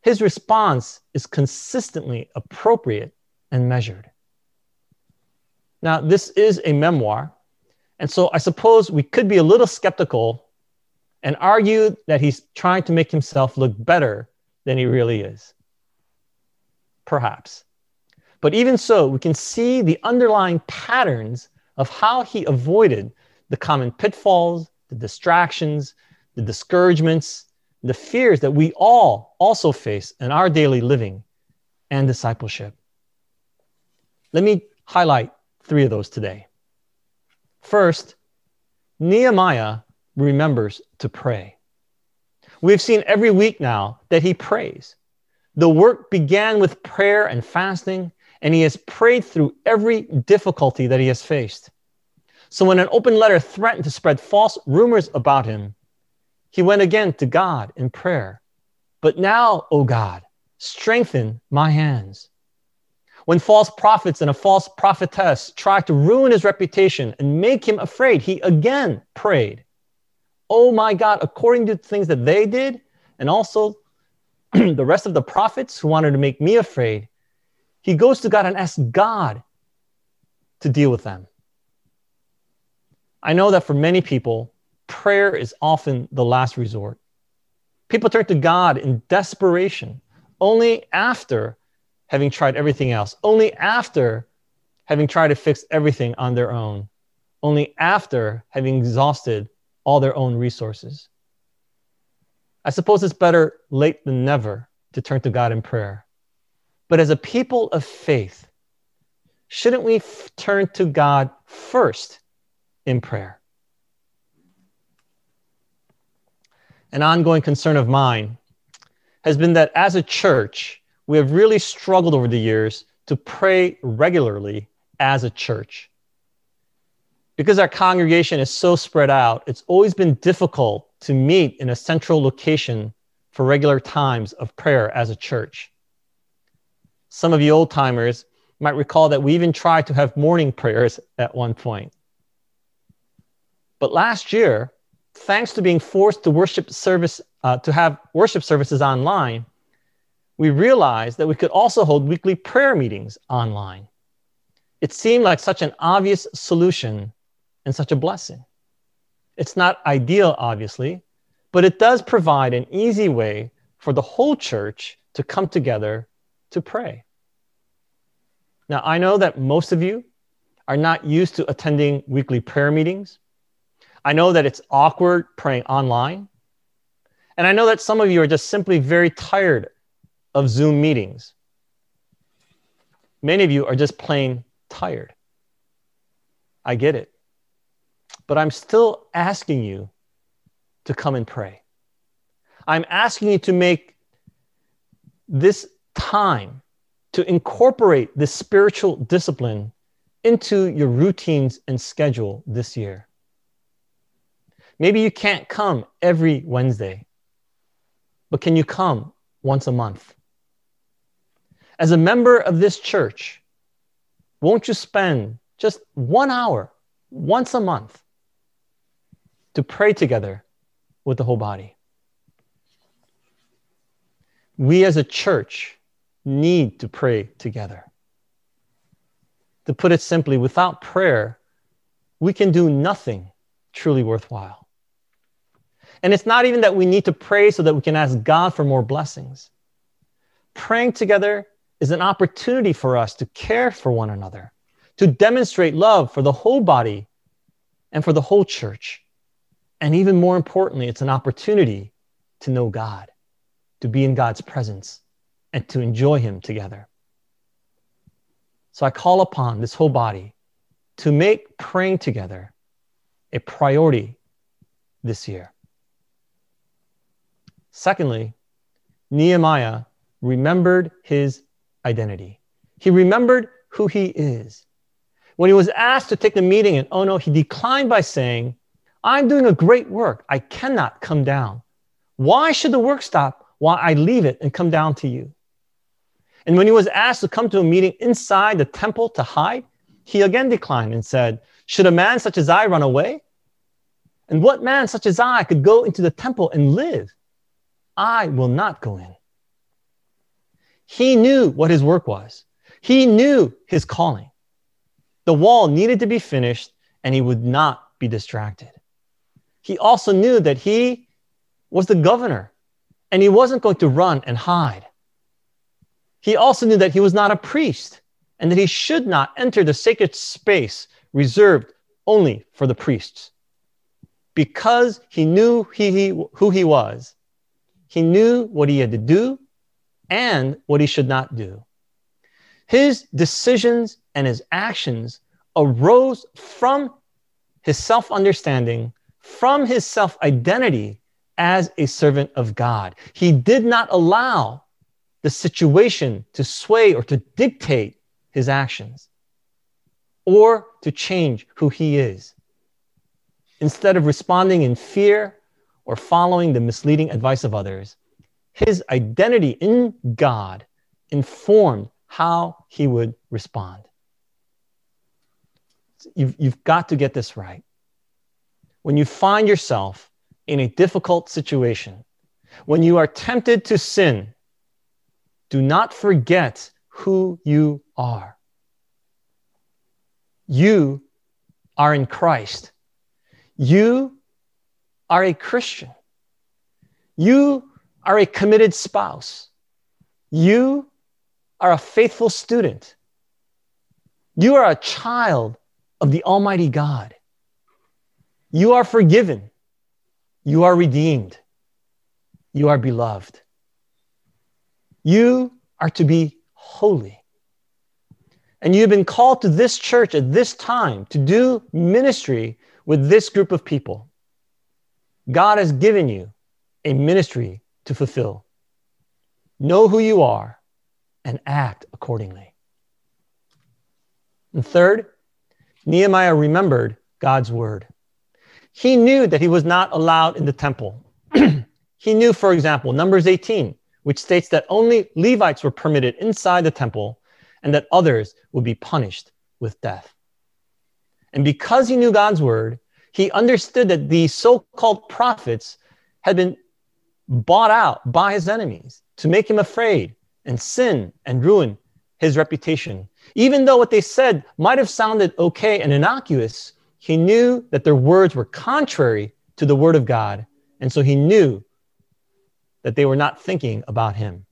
his 0.00 0.22
response 0.22 1.02
is 1.12 1.26
consistently 1.26 2.30
appropriate 2.34 3.12
and 3.50 3.68
measured. 3.68 4.10
Now, 5.82 6.00
this 6.00 6.30
is 6.30 6.62
a 6.64 6.72
memoir, 6.72 7.34
and 8.02 8.10
so 8.10 8.28
I 8.32 8.38
suppose 8.38 8.90
we 8.90 9.04
could 9.04 9.28
be 9.28 9.36
a 9.36 9.44
little 9.44 9.66
skeptical 9.66 10.48
and 11.22 11.36
argue 11.38 11.96
that 12.08 12.20
he's 12.20 12.42
trying 12.56 12.82
to 12.82 12.92
make 12.92 13.12
himself 13.12 13.56
look 13.56 13.72
better 13.78 14.28
than 14.64 14.76
he 14.76 14.86
really 14.86 15.20
is. 15.20 15.54
Perhaps. 17.04 17.64
But 18.40 18.54
even 18.54 18.76
so, 18.76 19.06
we 19.06 19.20
can 19.20 19.34
see 19.34 19.82
the 19.82 20.00
underlying 20.02 20.58
patterns 20.66 21.48
of 21.76 21.88
how 21.88 22.24
he 22.24 22.44
avoided 22.46 23.12
the 23.50 23.56
common 23.56 23.92
pitfalls, 23.92 24.68
the 24.88 24.96
distractions, 24.96 25.94
the 26.34 26.42
discouragements, 26.42 27.44
the 27.84 27.94
fears 27.94 28.40
that 28.40 28.50
we 28.50 28.72
all 28.72 29.36
also 29.38 29.70
face 29.70 30.12
in 30.18 30.32
our 30.32 30.50
daily 30.50 30.80
living 30.80 31.22
and 31.92 32.08
discipleship. 32.08 32.74
Let 34.32 34.42
me 34.42 34.64
highlight 34.86 35.30
three 35.62 35.84
of 35.84 35.90
those 35.90 36.08
today. 36.08 36.48
First, 37.62 38.16
Nehemiah 38.98 39.78
remembers 40.16 40.82
to 40.98 41.08
pray. 41.08 41.56
We've 42.60 42.80
seen 42.80 43.02
every 43.06 43.30
week 43.30 43.60
now 43.60 44.00
that 44.10 44.22
he 44.22 44.34
prays. 44.34 44.94
The 45.56 45.68
work 45.68 46.10
began 46.10 46.60
with 46.60 46.82
prayer 46.82 47.26
and 47.26 47.44
fasting, 47.44 48.12
and 48.40 48.54
he 48.54 48.62
has 48.62 48.76
prayed 48.76 49.24
through 49.24 49.54
every 49.66 50.02
difficulty 50.02 50.86
that 50.86 51.00
he 51.00 51.06
has 51.08 51.22
faced. 51.22 51.70
So 52.48 52.64
when 52.64 52.78
an 52.78 52.88
open 52.92 53.18
letter 53.18 53.38
threatened 53.38 53.84
to 53.84 53.90
spread 53.90 54.20
false 54.20 54.58
rumors 54.66 55.10
about 55.14 55.46
him, 55.46 55.74
he 56.50 56.62
went 56.62 56.82
again 56.82 57.14
to 57.14 57.26
God 57.26 57.72
in 57.76 57.90
prayer. 57.90 58.40
But 59.00 59.18
now, 59.18 59.66
O 59.70 59.84
God, 59.84 60.22
strengthen 60.58 61.40
my 61.50 61.70
hands. 61.70 62.28
When 63.24 63.38
false 63.38 63.70
prophets 63.70 64.20
and 64.20 64.30
a 64.30 64.34
false 64.34 64.68
prophetess 64.76 65.52
tried 65.56 65.86
to 65.86 65.94
ruin 65.94 66.32
his 66.32 66.44
reputation 66.44 67.14
and 67.18 67.40
make 67.40 67.66
him 67.66 67.78
afraid, 67.78 68.22
he 68.22 68.40
again 68.40 69.02
prayed 69.14 69.64
oh 70.52 70.70
my 70.70 70.92
God, 70.92 71.20
according 71.22 71.64
to 71.64 71.76
things 71.78 72.08
that 72.08 72.26
they 72.26 72.44
did, 72.44 72.82
and 73.18 73.30
also 73.30 73.78
the 74.52 74.84
rest 74.84 75.06
of 75.06 75.14
the 75.14 75.22
prophets 75.22 75.78
who 75.78 75.88
wanted 75.88 76.10
to 76.10 76.18
make 76.18 76.42
me 76.42 76.56
afraid, 76.56 77.08
he 77.80 77.94
goes 77.94 78.20
to 78.20 78.28
God 78.28 78.44
and 78.44 78.54
asks 78.54 78.76
God 78.76 79.42
to 80.60 80.68
deal 80.68 80.90
with 80.90 81.04
them. 81.04 81.26
I 83.22 83.32
know 83.32 83.50
that 83.52 83.64
for 83.64 83.72
many 83.72 84.02
people, 84.02 84.52
prayer 84.88 85.34
is 85.34 85.54
often 85.62 86.06
the 86.12 86.24
last 86.24 86.58
resort. 86.58 86.98
People 87.88 88.10
turn 88.10 88.26
to 88.26 88.34
God 88.34 88.76
in 88.76 89.00
desperation 89.08 90.02
only 90.38 90.84
after 90.92 91.56
having 92.12 92.30
tried 92.30 92.56
everything 92.56 92.92
else, 92.92 93.16
only 93.24 93.54
after 93.54 94.28
having 94.84 95.08
tried 95.08 95.28
to 95.28 95.34
fix 95.34 95.64
everything 95.70 96.14
on 96.18 96.34
their 96.34 96.52
own, 96.52 96.86
only 97.42 97.74
after 97.78 98.44
having 98.50 98.76
exhausted 98.76 99.48
all 99.84 99.98
their 99.98 100.14
own 100.14 100.34
resources. 100.34 101.08
I 102.66 102.70
suppose 102.70 103.02
it's 103.02 103.14
better 103.14 103.54
late 103.70 104.04
than 104.04 104.26
never 104.26 104.68
to 104.92 105.00
turn 105.00 105.22
to 105.22 105.30
God 105.30 105.52
in 105.52 105.62
prayer. 105.62 106.04
But 106.90 107.00
as 107.00 107.08
a 107.08 107.16
people 107.16 107.68
of 107.68 107.82
faith, 107.82 108.46
shouldn't 109.48 109.82
we 109.82 109.96
f- 109.96 110.30
turn 110.36 110.68
to 110.74 110.84
God 110.84 111.30
first 111.46 112.20
in 112.84 113.00
prayer? 113.00 113.40
An 116.92 117.02
ongoing 117.02 117.40
concern 117.40 117.78
of 117.78 117.88
mine 117.88 118.36
has 119.24 119.38
been 119.38 119.54
that 119.54 119.72
as 119.74 119.94
a 119.94 120.02
church, 120.02 120.81
we 121.12 121.18
have 121.18 121.32
really 121.32 121.58
struggled 121.58 122.14
over 122.14 122.26
the 122.26 122.38
years 122.38 122.86
to 123.04 123.16
pray 123.16 123.76
regularly 123.82 124.66
as 124.98 125.24
a 125.24 125.28
church 125.28 125.90
because 127.36 127.58
our 127.58 127.68
congregation 127.68 128.40
is 128.40 128.48
so 128.48 128.76
spread 128.76 129.10
out, 129.10 129.42
it's 129.46 129.62
always 129.66 129.92
been 129.92 130.14
difficult 130.14 130.88
to 131.00 131.12
meet 131.12 131.58
in 131.60 131.68
a 131.68 131.76
central 131.76 132.22
location 132.22 132.94
for 133.30 133.44
regular 133.44 133.78
times 133.78 134.32
of 134.32 134.56
prayer 134.56 134.90
as 134.96 135.10
a 135.10 135.14
church. 135.14 135.70
Some 137.10 137.34
of 137.34 137.42
you 137.42 137.50
old 137.50 137.70
timers 137.70 138.24
might 138.58 138.74
recall 138.74 139.10
that 139.10 139.22
we 139.22 139.34
even 139.34 139.52
tried 139.52 139.86
to 139.88 139.92
have 139.92 140.16
morning 140.16 140.50
prayers 140.50 140.98
at 141.18 141.34
one 141.34 141.52
point. 141.52 141.92
But 143.80 143.92
last 143.92 144.32
year, 144.32 144.72
thanks 145.12 145.52
to 145.52 145.60
being 145.60 145.78
forced 145.78 146.22
to 146.22 146.30
worship 146.30 146.70
service 146.70 147.20
uh, 147.44 147.58
to 147.58 147.70
have 147.70 147.98
worship 148.14 148.42
services 148.42 148.80
online, 148.80 149.44
we 150.42 150.50
realized 150.50 151.18
that 151.18 151.28
we 151.28 151.36
could 151.36 151.52
also 151.52 151.84
hold 151.84 152.08
weekly 152.08 152.34
prayer 152.34 152.74
meetings 152.74 153.16
online. 153.28 153.86
It 154.80 154.92
seemed 154.92 155.22
like 155.22 155.38
such 155.38 155.62
an 155.62 155.72
obvious 155.78 156.26
solution 156.34 157.12
and 157.64 157.72
such 157.72 157.92
a 157.92 157.94
blessing. 158.04 158.44
It's 159.36 159.56
not 159.56 159.78
ideal, 159.86 160.34
obviously, 160.36 161.00
but 161.52 161.64
it 161.64 161.78
does 161.78 162.02
provide 162.02 162.54
an 162.54 162.66
easy 162.72 163.08
way 163.08 163.52
for 163.78 163.92
the 163.92 164.02
whole 164.02 164.34
church 164.34 164.98
to 165.14 165.22
come 165.22 165.46
together 165.46 166.08
to 166.50 166.60
pray. 166.60 167.04
Now, 168.68 168.82
I 168.84 168.98
know 168.98 169.18
that 169.18 169.38
most 169.38 169.70
of 169.70 169.80
you 169.80 170.02
are 170.66 170.76
not 170.76 171.04
used 171.04 171.36
to 171.36 171.48
attending 171.48 172.02
weekly 172.08 172.40
prayer 172.40 172.72
meetings. 172.72 173.20
I 174.04 174.12
know 174.12 174.32
that 174.32 174.44
it's 174.44 174.60
awkward 174.72 175.36
praying 175.36 175.66
online. 175.66 176.26
And 177.36 177.46
I 177.46 177.52
know 177.52 177.66
that 177.66 177.80
some 177.80 178.00
of 178.00 178.10
you 178.10 178.20
are 178.22 178.26
just 178.26 178.48
simply 178.48 178.80
very 178.80 179.08
tired 179.08 179.68
of 180.34 180.48
Zoom 180.48 180.80
meetings. 180.80 181.34
Many 183.22 183.44
of 183.44 183.50
you 183.50 183.66
are 183.66 183.76
just 183.76 183.98
plain 183.98 184.44
tired. 184.68 185.14
I 186.64 186.74
get 186.74 186.94
it. 186.94 187.12
But 188.26 188.38
I'm 188.38 188.50
still 188.50 189.06
asking 189.14 189.62
you 189.62 189.90
to 190.84 190.94
come 190.94 191.14
and 191.14 191.26
pray. 191.26 191.62
I'm 192.66 192.84
asking 192.88 193.28
you 193.28 193.38
to 193.40 193.52
make 193.52 193.96
this 195.28 195.66
time 195.94 196.62
to 197.12 197.28
incorporate 197.28 198.16
this 198.16 198.32
spiritual 198.32 198.96
discipline 198.96 199.72
into 200.24 200.66
your 200.66 200.88
routines 200.88 201.60
and 201.68 201.80
schedule 201.80 202.42
this 202.46 202.76
year. 202.76 203.08
Maybe 204.78 205.00
you 205.00 205.10
can't 205.10 205.48
come 205.48 205.84
every 206.00 206.42
Wednesday, 206.44 207.06
but 208.30 208.40
can 208.40 208.56
you 208.56 208.64
come 208.64 209.12
once 209.42 209.66
a 209.66 209.72
month? 209.72 210.14
As 211.82 211.90
a 211.90 211.96
member 211.96 212.38
of 212.38 212.60
this 212.60 212.78
church, 212.78 213.42
won't 214.40 214.68
you 214.68 214.74
spend 214.74 215.40
just 215.58 215.80
one 215.94 216.30
hour 216.30 216.70
once 217.10 217.54
a 217.54 217.60
month 217.60 218.00
to 219.54 219.64
pray 219.64 219.92
together 219.92 220.44
with 221.04 221.18
the 221.18 221.24
whole 221.24 221.36
body? 221.36 221.74
We 224.56 224.84
as 224.84 224.96
a 224.96 225.02
church 225.02 225.76
need 226.24 226.78
to 226.78 226.88
pray 226.88 227.30
together. 227.38 227.84
To 229.66 229.74
put 229.74 229.90
it 229.90 230.00
simply, 230.00 230.38
without 230.38 230.82
prayer, 230.82 231.40
we 232.20 232.32
can 232.32 232.52
do 232.52 232.70
nothing 232.70 233.32
truly 233.72 234.04
worthwhile. 234.04 234.68
And 236.04 236.14
it's 236.14 236.26
not 236.26 236.44
even 236.44 236.60
that 236.60 236.76
we 236.76 236.86
need 236.86 237.06
to 237.06 237.12
pray 237.12 237.50
so 237.50 237.64
that 237.64 237.74
we 237.74 237.80
can 237.80 237.96
ask 237.96 238.22
God 238.22 238.54
for 238.54 238.62
more 238.62 238.84
blessings. 238.84 239.50
Praying 240.54 240.92
together 240.92 241.48
is 241.82 241.90
an 241.90 242.00
opportunity 242.00 242.72
for 242.72 242.96
us 242.96 243.12
to 243.12 243.26
care 243.26 243.72
for 243.72 243.90
one 243.90 244.08
another, 244.08 244.52
to 244.98 245.08
demonstrate 245.08 245.74
love 245.74 246.12
for 246.12 246.22
the 246.22 246.30
whole 246.30 246.60
body 246.60 247.08
and 247.90 248.04
for 248.04 248.12
the 248.12 248.20
whole 248.20 248.44
church. 248.44 249.04
And 249.80 249.92
even 249.92 250.20
more 250.20 250.36
importantly, 250.36 250.86
it's 250.86 251.02
an 251.02 251.08
opportunity 251.08 251.92
to 252.42 252.52
know 252.52 252.68
God, 252.68 253.08
to 253.80 253.88
be 253.88 254.04
in 254.04 254.14
God's 254.14 254.40
presence, 254.40 255.00
and 255.52 255.68
to 255.70 255.80
enjoy 255.80 256.20
Him 256.20 256.40
together. 256.40 256.86
So 258.70 258.86
I 258.86 258.90
call 258.90 259.20
upon 259.20 259.60
this 259.60 259.74
whole 259.74 259.88
body 259.88 260.36
to 260.98 261.10
make 261.10 261.58
praying 261.58 261.98
together 261.98 262.52
a 263.32 263.40
priority 263.40 264.20
this 265.02 265.26
year. 265.26 265.52
Secondly, 267.72 268.34
Nehemiah 269.10 269.82
remembered 270.20 270.92
his 271.02 271.42
identity. 271.84 272.40
He 272.80 272.90
remembered 272.90 273.48
who 273.68 273.86
he 273.86 274.06
is. 274.06 274.66
When 275.36 275.48
he 275.48 275.54
was 275.54 275.68
asked 275.68 276.08
to 276.10 276.16
take 276.16 276.34
the 276.34 276.42
meeting 276.42 276.74
in 276.76 276.86
Ono, 276.92 277.18
he 277.18 277.30
declined 277.30 277.88
by 277.88 278.00
saying, 278.02 278.54
I'm 279.02 279.28
doing 279.28 279.46
a 279.46 279.52
great 279.52 279.88
work. 279.88 280.24
I 280.28 280.38
cannot 280.38 281.00
come 281.00 281.24
down. 281.24 281.62
Why 282.16 282.52
should 282.52 282.72
the 282.72 282.78
work 282.78 283.02
stop 283.02 283.46
while 283.58 283.78
I 283.80 283.94
leave 283.94 284.24
it 284.24 284.38
and 284.40 284.52
come 284.52 284.70
down 284.70 284.94
to 284.96 285.08
you? 285.08 285.32
And 286.46 286.56
when 286.56 286.66
he 286.66 286.72
was 286.72 286.86
asked 286.88 287.20
to 287.20 287.28
come 287.28 287.48
to 287.50 287.60
a 287.60 287.64
meeting 287.64 287.94
inside 288.00 288.58
the 288.58 288.64
temple 288.64 289.08
to 289.10 289.22
hide, 289.22 289.64
he 290.04 290.22
again 290.22 290.48
declined 290.48 290.92
and 290.92 291.04
said, 291.04 291.40
Should 291.66 291.86
a 291.86 291.90
man 291.90 292.18
such 292.18 292.36
as 292.36 292.48
I 292.48 292.66
run 292.66 292.82
away? 292.82 293.22
And 294.28 294.42
what 294.42 294.62
man 294.62 294.88
such 294.88 295.06
as 295.06 295.20
I 295.20 295.44
could 295.44 295.62
go 295.62 295.84
into 295.84 296.02
the 296.02 296.10
temple 296.10 296.50
and 296.50 296.74
live? 296.74 297.12
I 297.96 298.28
will 298.28 298.48
not 298.48 298.80
go 298.80 298.96
in. 298.96 299.14
He 300.92 301.16
knew 301.16 301.48
what 301.48 301.70
his 301.70 301.82
work 301.82 302.06
was, 302.06 302.44
he 302.82 303.06
knew 303.06 303.54
his 303.66 303.86
calling. 303.86 304.30
The 305.24 305.32
wall 305.32 305.68
needed 305.68 306.00
to 306.00 306.06
be 306.06 306.18
finished, 306.18 306.70
and 307.02 307.14
he 307.14 307.22
would 307.22 307.42
not 307.42 307.82
be 307.98 308.08
distracted. 308.08 308.70
He 309.62 309.78
also 309.78 310.12
knew 310.12 310.38
that 310.40 310.58
he 310.58 311.08
was 311.70 311.86
the 311.86 311.94
governor, 311.94 312.52
and 313.10 313.22
he 313.22 313.30
wasn't 313.30 313.62
going 313.62 313.76
to 313.76 313.88
run 313.88 314.20
and 314.26 314.36
hide. 314.36 314.84
He 316.20 316.36
also 316.36 316.66
knew 316.66 316.76
that 316.76 316.92
he 316.92 317.00
was 317.00 317.14
not 317.14 317.30
a 317.30 317.36
priest 317.36 318.02
and 318.38 318.50
that 318.50 318.58
he 318.58 318.66
should 318.66 319.06
not 319.06 319.30
enter 319.38 319.64
the 319.64 319.72
sacred 319.72 320.14
space 320.14 320.88
reserved 321.14 321.72
only 322.06 322.44
for 322.52 322.66
the 322.66 322.74
priests. 322.74 323.30
Because 324.34 325.00
he 325.08 325.24
knew 325.24 325.66
he, 325.72 325.90
he, 325.90 326.08
who 326.34 326.50
he 326.50 326.64
was, 326.64 327.14
he 327.86 328.02
knew 328.02 328.44
what 328.44 328.68
he 328.68 328.78
had 328.78 328.90
to 328.90 328.98
do 328.98 329.38
and 330.10 330.56
what 330.66 330.80
he 330.80 330.86
should 330.86 331.08
not 331.08 331.36
do. 331.36 331.64
His 332.66 333.06
decisions 333.14 333.98
and 334.14 334.26
his 334.26 334.42
actions 334.52 335.20
arose 335.56 336.24
from 336.34 336.94
his 337.62 337.78
self 337.78 338.10
understanding, 338.10 338.92
from 339.18 339.66
his 339.66 339.84
self 339.84 340.18
identity 340.22 341.00
as 341.38 341.70
a 341.78 341.86
servant 341.86 342.30
of 342.36 342.54
God. 342.54 342.94
He 343.12 343.32
did 343.32 343.64
not 343.64 343.88
allow 343.90 344.64
the 345.22 345.30
situation 345.30 346.24
to 346.32 346.44
sway 346.44 346.94
or 346.94 347.02
to 347.04 347.16
dictate 347.36 347.96
his 348.30 348.48
actions 348.48 349.08
or 350.24 350.66
to 350.82 350.90
change 350.92 351.46
who 351.54 351.68
he 351.68 351.98
is. 351.98 352.34
Instead 353.60 353.96
of 353.96 354.06
responding 354.06 354.62
in 354.62 354.74
fear 354.74 355.36
or 355.84 355.96
following 355.96 356.52
the 356.52 356.60
misleading 356.60 357.10
advice 357.10 357.44
of 357.44 357.54
others, 357.54 357.96
his 358.52 358.82
identity 358.90 359.50
in 359.50 359.94
God 360.14 360.66
informed 361.10 361.88
how 362.06 362.64
he 362.68 362.86
would 362.86 363.14
respond. 363.30 363.82
You've, 366.14 366.34
you've 366.38 366.64
got 366.64 366.88
to 366.90 366.96
get 366.96 367.14
this 367.14 367.36
right. 367.36 367.62
When 368.82 368.96
you 368.96 369.04
find 369.04 369.48
yourself 369.48 370.10
in 370.46 370.60
a 370.60 370.68
difficult 370.68 371.28
situation, 371.28 372.04
when 372.66 372.82
you 372.82 372.98
are 372.98 373.06
tempted 373.06 373.64
to 373.66 373.78
sin, 373.78 374.34
do 375.48 375.62
not 375.62 375.94
forget 375.94 376.70
who 376.88 377.38
you 377.44 377.82
are. 377.96 378.36
You 380.46 381.02
are 381.76 381.94
in 381.94 382.06
Christ. 382.06 382.72
You 383.56 384.18
are 385.08 385.24
a 385.24 385.32
Christian. 385.32 385.90
You 387.16 387.71
are 388.04 388.18
a 388.18 388.26
committed 388.26 388.74
spouse. 388.74 389.48
You 390.30 390.86
are 391.60 391.72
a 391.72 391.78
faithful 391.78 392.30
student. 392.30 392.96
You 394.36 394.56
are 394.56 394.70
a 394.70 394.76
child 394.76 395.56
of 396.00 396.10
the 396.10 396.24
Almighty 396.24 396.68
God. 396.68 397.14
You 398.50 398.72
are 398.72 398.84
forgiven. 398.84 399.50
You 400.44 400.64
are 400.64 400.74
redeemed. 400.74 401.38
You 402.52 402.68
are 402.68 402.78
beloved. 402.78 403.40
You 405.04 405.52
are 405.78 405.90
to 405.90 406.04
be 406.04 406.38
holy. 406.54 407.22
And 408.60 408.76
you've 408.76 408.90
been 408.90 409.04
called 409.04 409.42
to 409.42 409.48
this 409.48 409.78
church 409.78 410.14
at 410.14 410.32
this 410.32 410.54
time 410.54 411.06
to 411.06 411.18
do 411.18 411.62
ministry 411.72 412.58
with 412.86 413.08
this 413.08 413.28
group 413.28 413.52
of 413.52 413.64
people. 413.64 414.08
God 415.30 415.58
has 415.58 415.72
given 415.72 416.08
you 416.08 416.32
a 416.84 416.92
ministry 416.94 417.62
to 417.84 417.94
fulfill. 417.94 418.44
Know 419.58 419.88
who 419.88 419.98
you 419.98 420.22
are 420.22 420.58
and 421.24 421.40
act 421.46 421.86
accordingly. 421.92 422.54
And 424.52 424.66
third, 424.66 425.06
Nehemiah 425.86 426.34
remembered 426.34 426.96
God's 427.20 427.50
word. 427.50 427.86
He 428.72 428.96
knew 428.96 429.26
that 429.26 429.40
he 429.40 429.48
was 429.48 429.64
not 429.64 429.92
allowed 429.92 430.36
in 430.36 430.44
the 430.44 430.52
temple. 430.52 431.04
he 431.98 432.14
knew, 432.14 432.32
for 432.32 432.52
example, 432.52 432.92
Numbers 432.92 433.26
18, 433.26 433.74
which 434.02 434.18
states 434.18 434.48
that 434.48 434.66
only 434.68 435.10
Levites 435.16 435.62
were 435.62 435.70
permitted 435.70 436.14
inside 436.16 436.64
the 436.64 436.70
temple 436.70 437.20
and 437.62 437.74
that 437.74 437.86
others 437.92 438.34
would 438.52 438.64
be 438.64 438.74
punished 438.74 439.30
with 439.60 439.80
death. 439.80 440.12
And 441.32 441.44
because 441.44 441.88
he 441.88 441.96
knew 441.96 442.12
God's 442.12 442.42
word, 442.42 442.78
he 443.12 443.30
understood 443.30 443.88
that 443.88 444.08
the 444.08 444.26
so 444.28 444.66
called 444.76 445.08
prophets 445.08 445.78
had 446.22 446.36
been 446.36 446.56
bought 447.32 447.70
out 447.70 448.12
by 448.12 448.34
his 448.34 448.48
enemies 448.48 449.02
to 449.16 449.26
make 449.26 449.48
him 449.48 449.58
afraid 449.58 450.14
and 450.44 450.60
sin 450.60 451.12
and 451.24 451.44
ruin 451.44 451.78
his 452.18 452.36
reputation. 452.36 453.08
Even 453.34 453.64
though 453.64 453.78
what 453.78 453.90
they 453.90 454.00
said 454.02 454.44
might 454.58 454.78
have 454.78 454.90
sounded 454.90 455.32
okay 455.38 455.80
and 455.80 455.92
innocuous, 455.92 456.74
he 456.98 457.16
knew 457.16 457.64
that 457.70 457.84
their 457.84 457.96
words 457.96 458.34
were 458.34 458.44
contrary 458.44 459.32
to 459.56 459.66
the 459.66 459.74
word 459.74 459.96
of 459.96 460.04
God. 460.04 460.46
And 460.80 460.92
so 460.92 461.02
he 461.02 461.16
knew 461.16 461.64
that 462.82 462.96
they 462.96 463.06
were 463.06 463.16
not 463.16 463.40
thinking 463.40 463.82
about 463.88 464.14
him. 464.14 464.44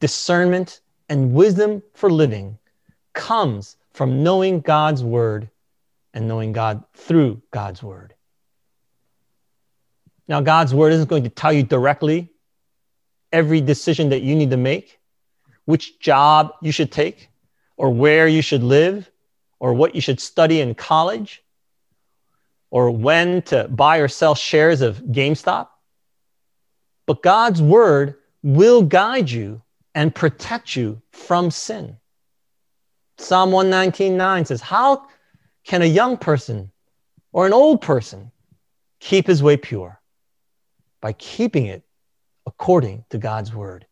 Discernment 0.00 0.80
and 1.08 1.34
wisdom 1.34 1.82
for 1.92 2.10
living 2.10 2.58
comes 3.12 3.76
from 3.92 4.22
knowing 4.22 4.60
God's 4.60 5.04
word 5.04 5.50
and 6.14 6.26
knowing 6.26 6.52
God 6.52 6.84
through 6.94 7.42
God's 7.50 7.82
word. 7.82 8.14
Now, 10.30 10.40
God's 10.40 10.72
word 10.72 10.92
isn't 10.92 11.08
going 11.08 11.24
to 11.24 11.28
tell 11.28 11.52
you 11.52 11.64
directly 11.64 12.32
every 13.32 13.60
decision 13.60 14.10
that 14.10 14.22
you 14.22 14.36
need 14.36 14.50
to 14.50 14.56
make, 14.56 15.00
which 15.64 15.98
job 15.98 16.52
you 16.62 16.70
should 16.70 16.92
take, 16.92 17.30
or 17.76 17.90
where 17.90 18.28
you 18.28 18.40
should 18.40 18.62
live, 18.62 19.10
or 19.58 19.74
what 19.74 19.96
you 19.96 20.00
should 20.00 20.20
study 20.20 20.60
in 20.60 20.76
college, 20.76 21.42
or 22.70 22.92
when 22.92 23.42
to 23.42 23.66
buy 23.66 23.96
or 23.96 24.06
sell 24.06 24.36
shares 24.36 24.82
of 24.82 24.98
GameStop. 24.98 25.66
But 27.06 27.24
God's 27.24 27.60
word 27.60 28.14
will 28.44 28.82
guide 28.82 29.28
you 29.28 29.62
and 29.96 30.14
protect 30.14 30.76
you 30.76 31.02
from 31.10 31.50
sin. 31.50 31.96
Psalm 33.18 33.50
119.9 33.50 34.46
says, 34.46 34.60
How 34.60 35.08
can 35.64 35.82
a 35.82 35.86
young 35.86 36.16
person 36.16 36.70
or 37.32 37.46
an 37.46 37.52
old 37.52 37.80
person 37.80 38.30
keep 39.00 39.26
his 39.26 39.42
way 39.42 39.56
pure? 39.56 39.99
By 41.00 41.12
keeping 41.14 41.66
it 41.66 41.82
according 42.46 43.04
to 43.10 43.18
God's 43.18 43.54
word. 43.54 43.86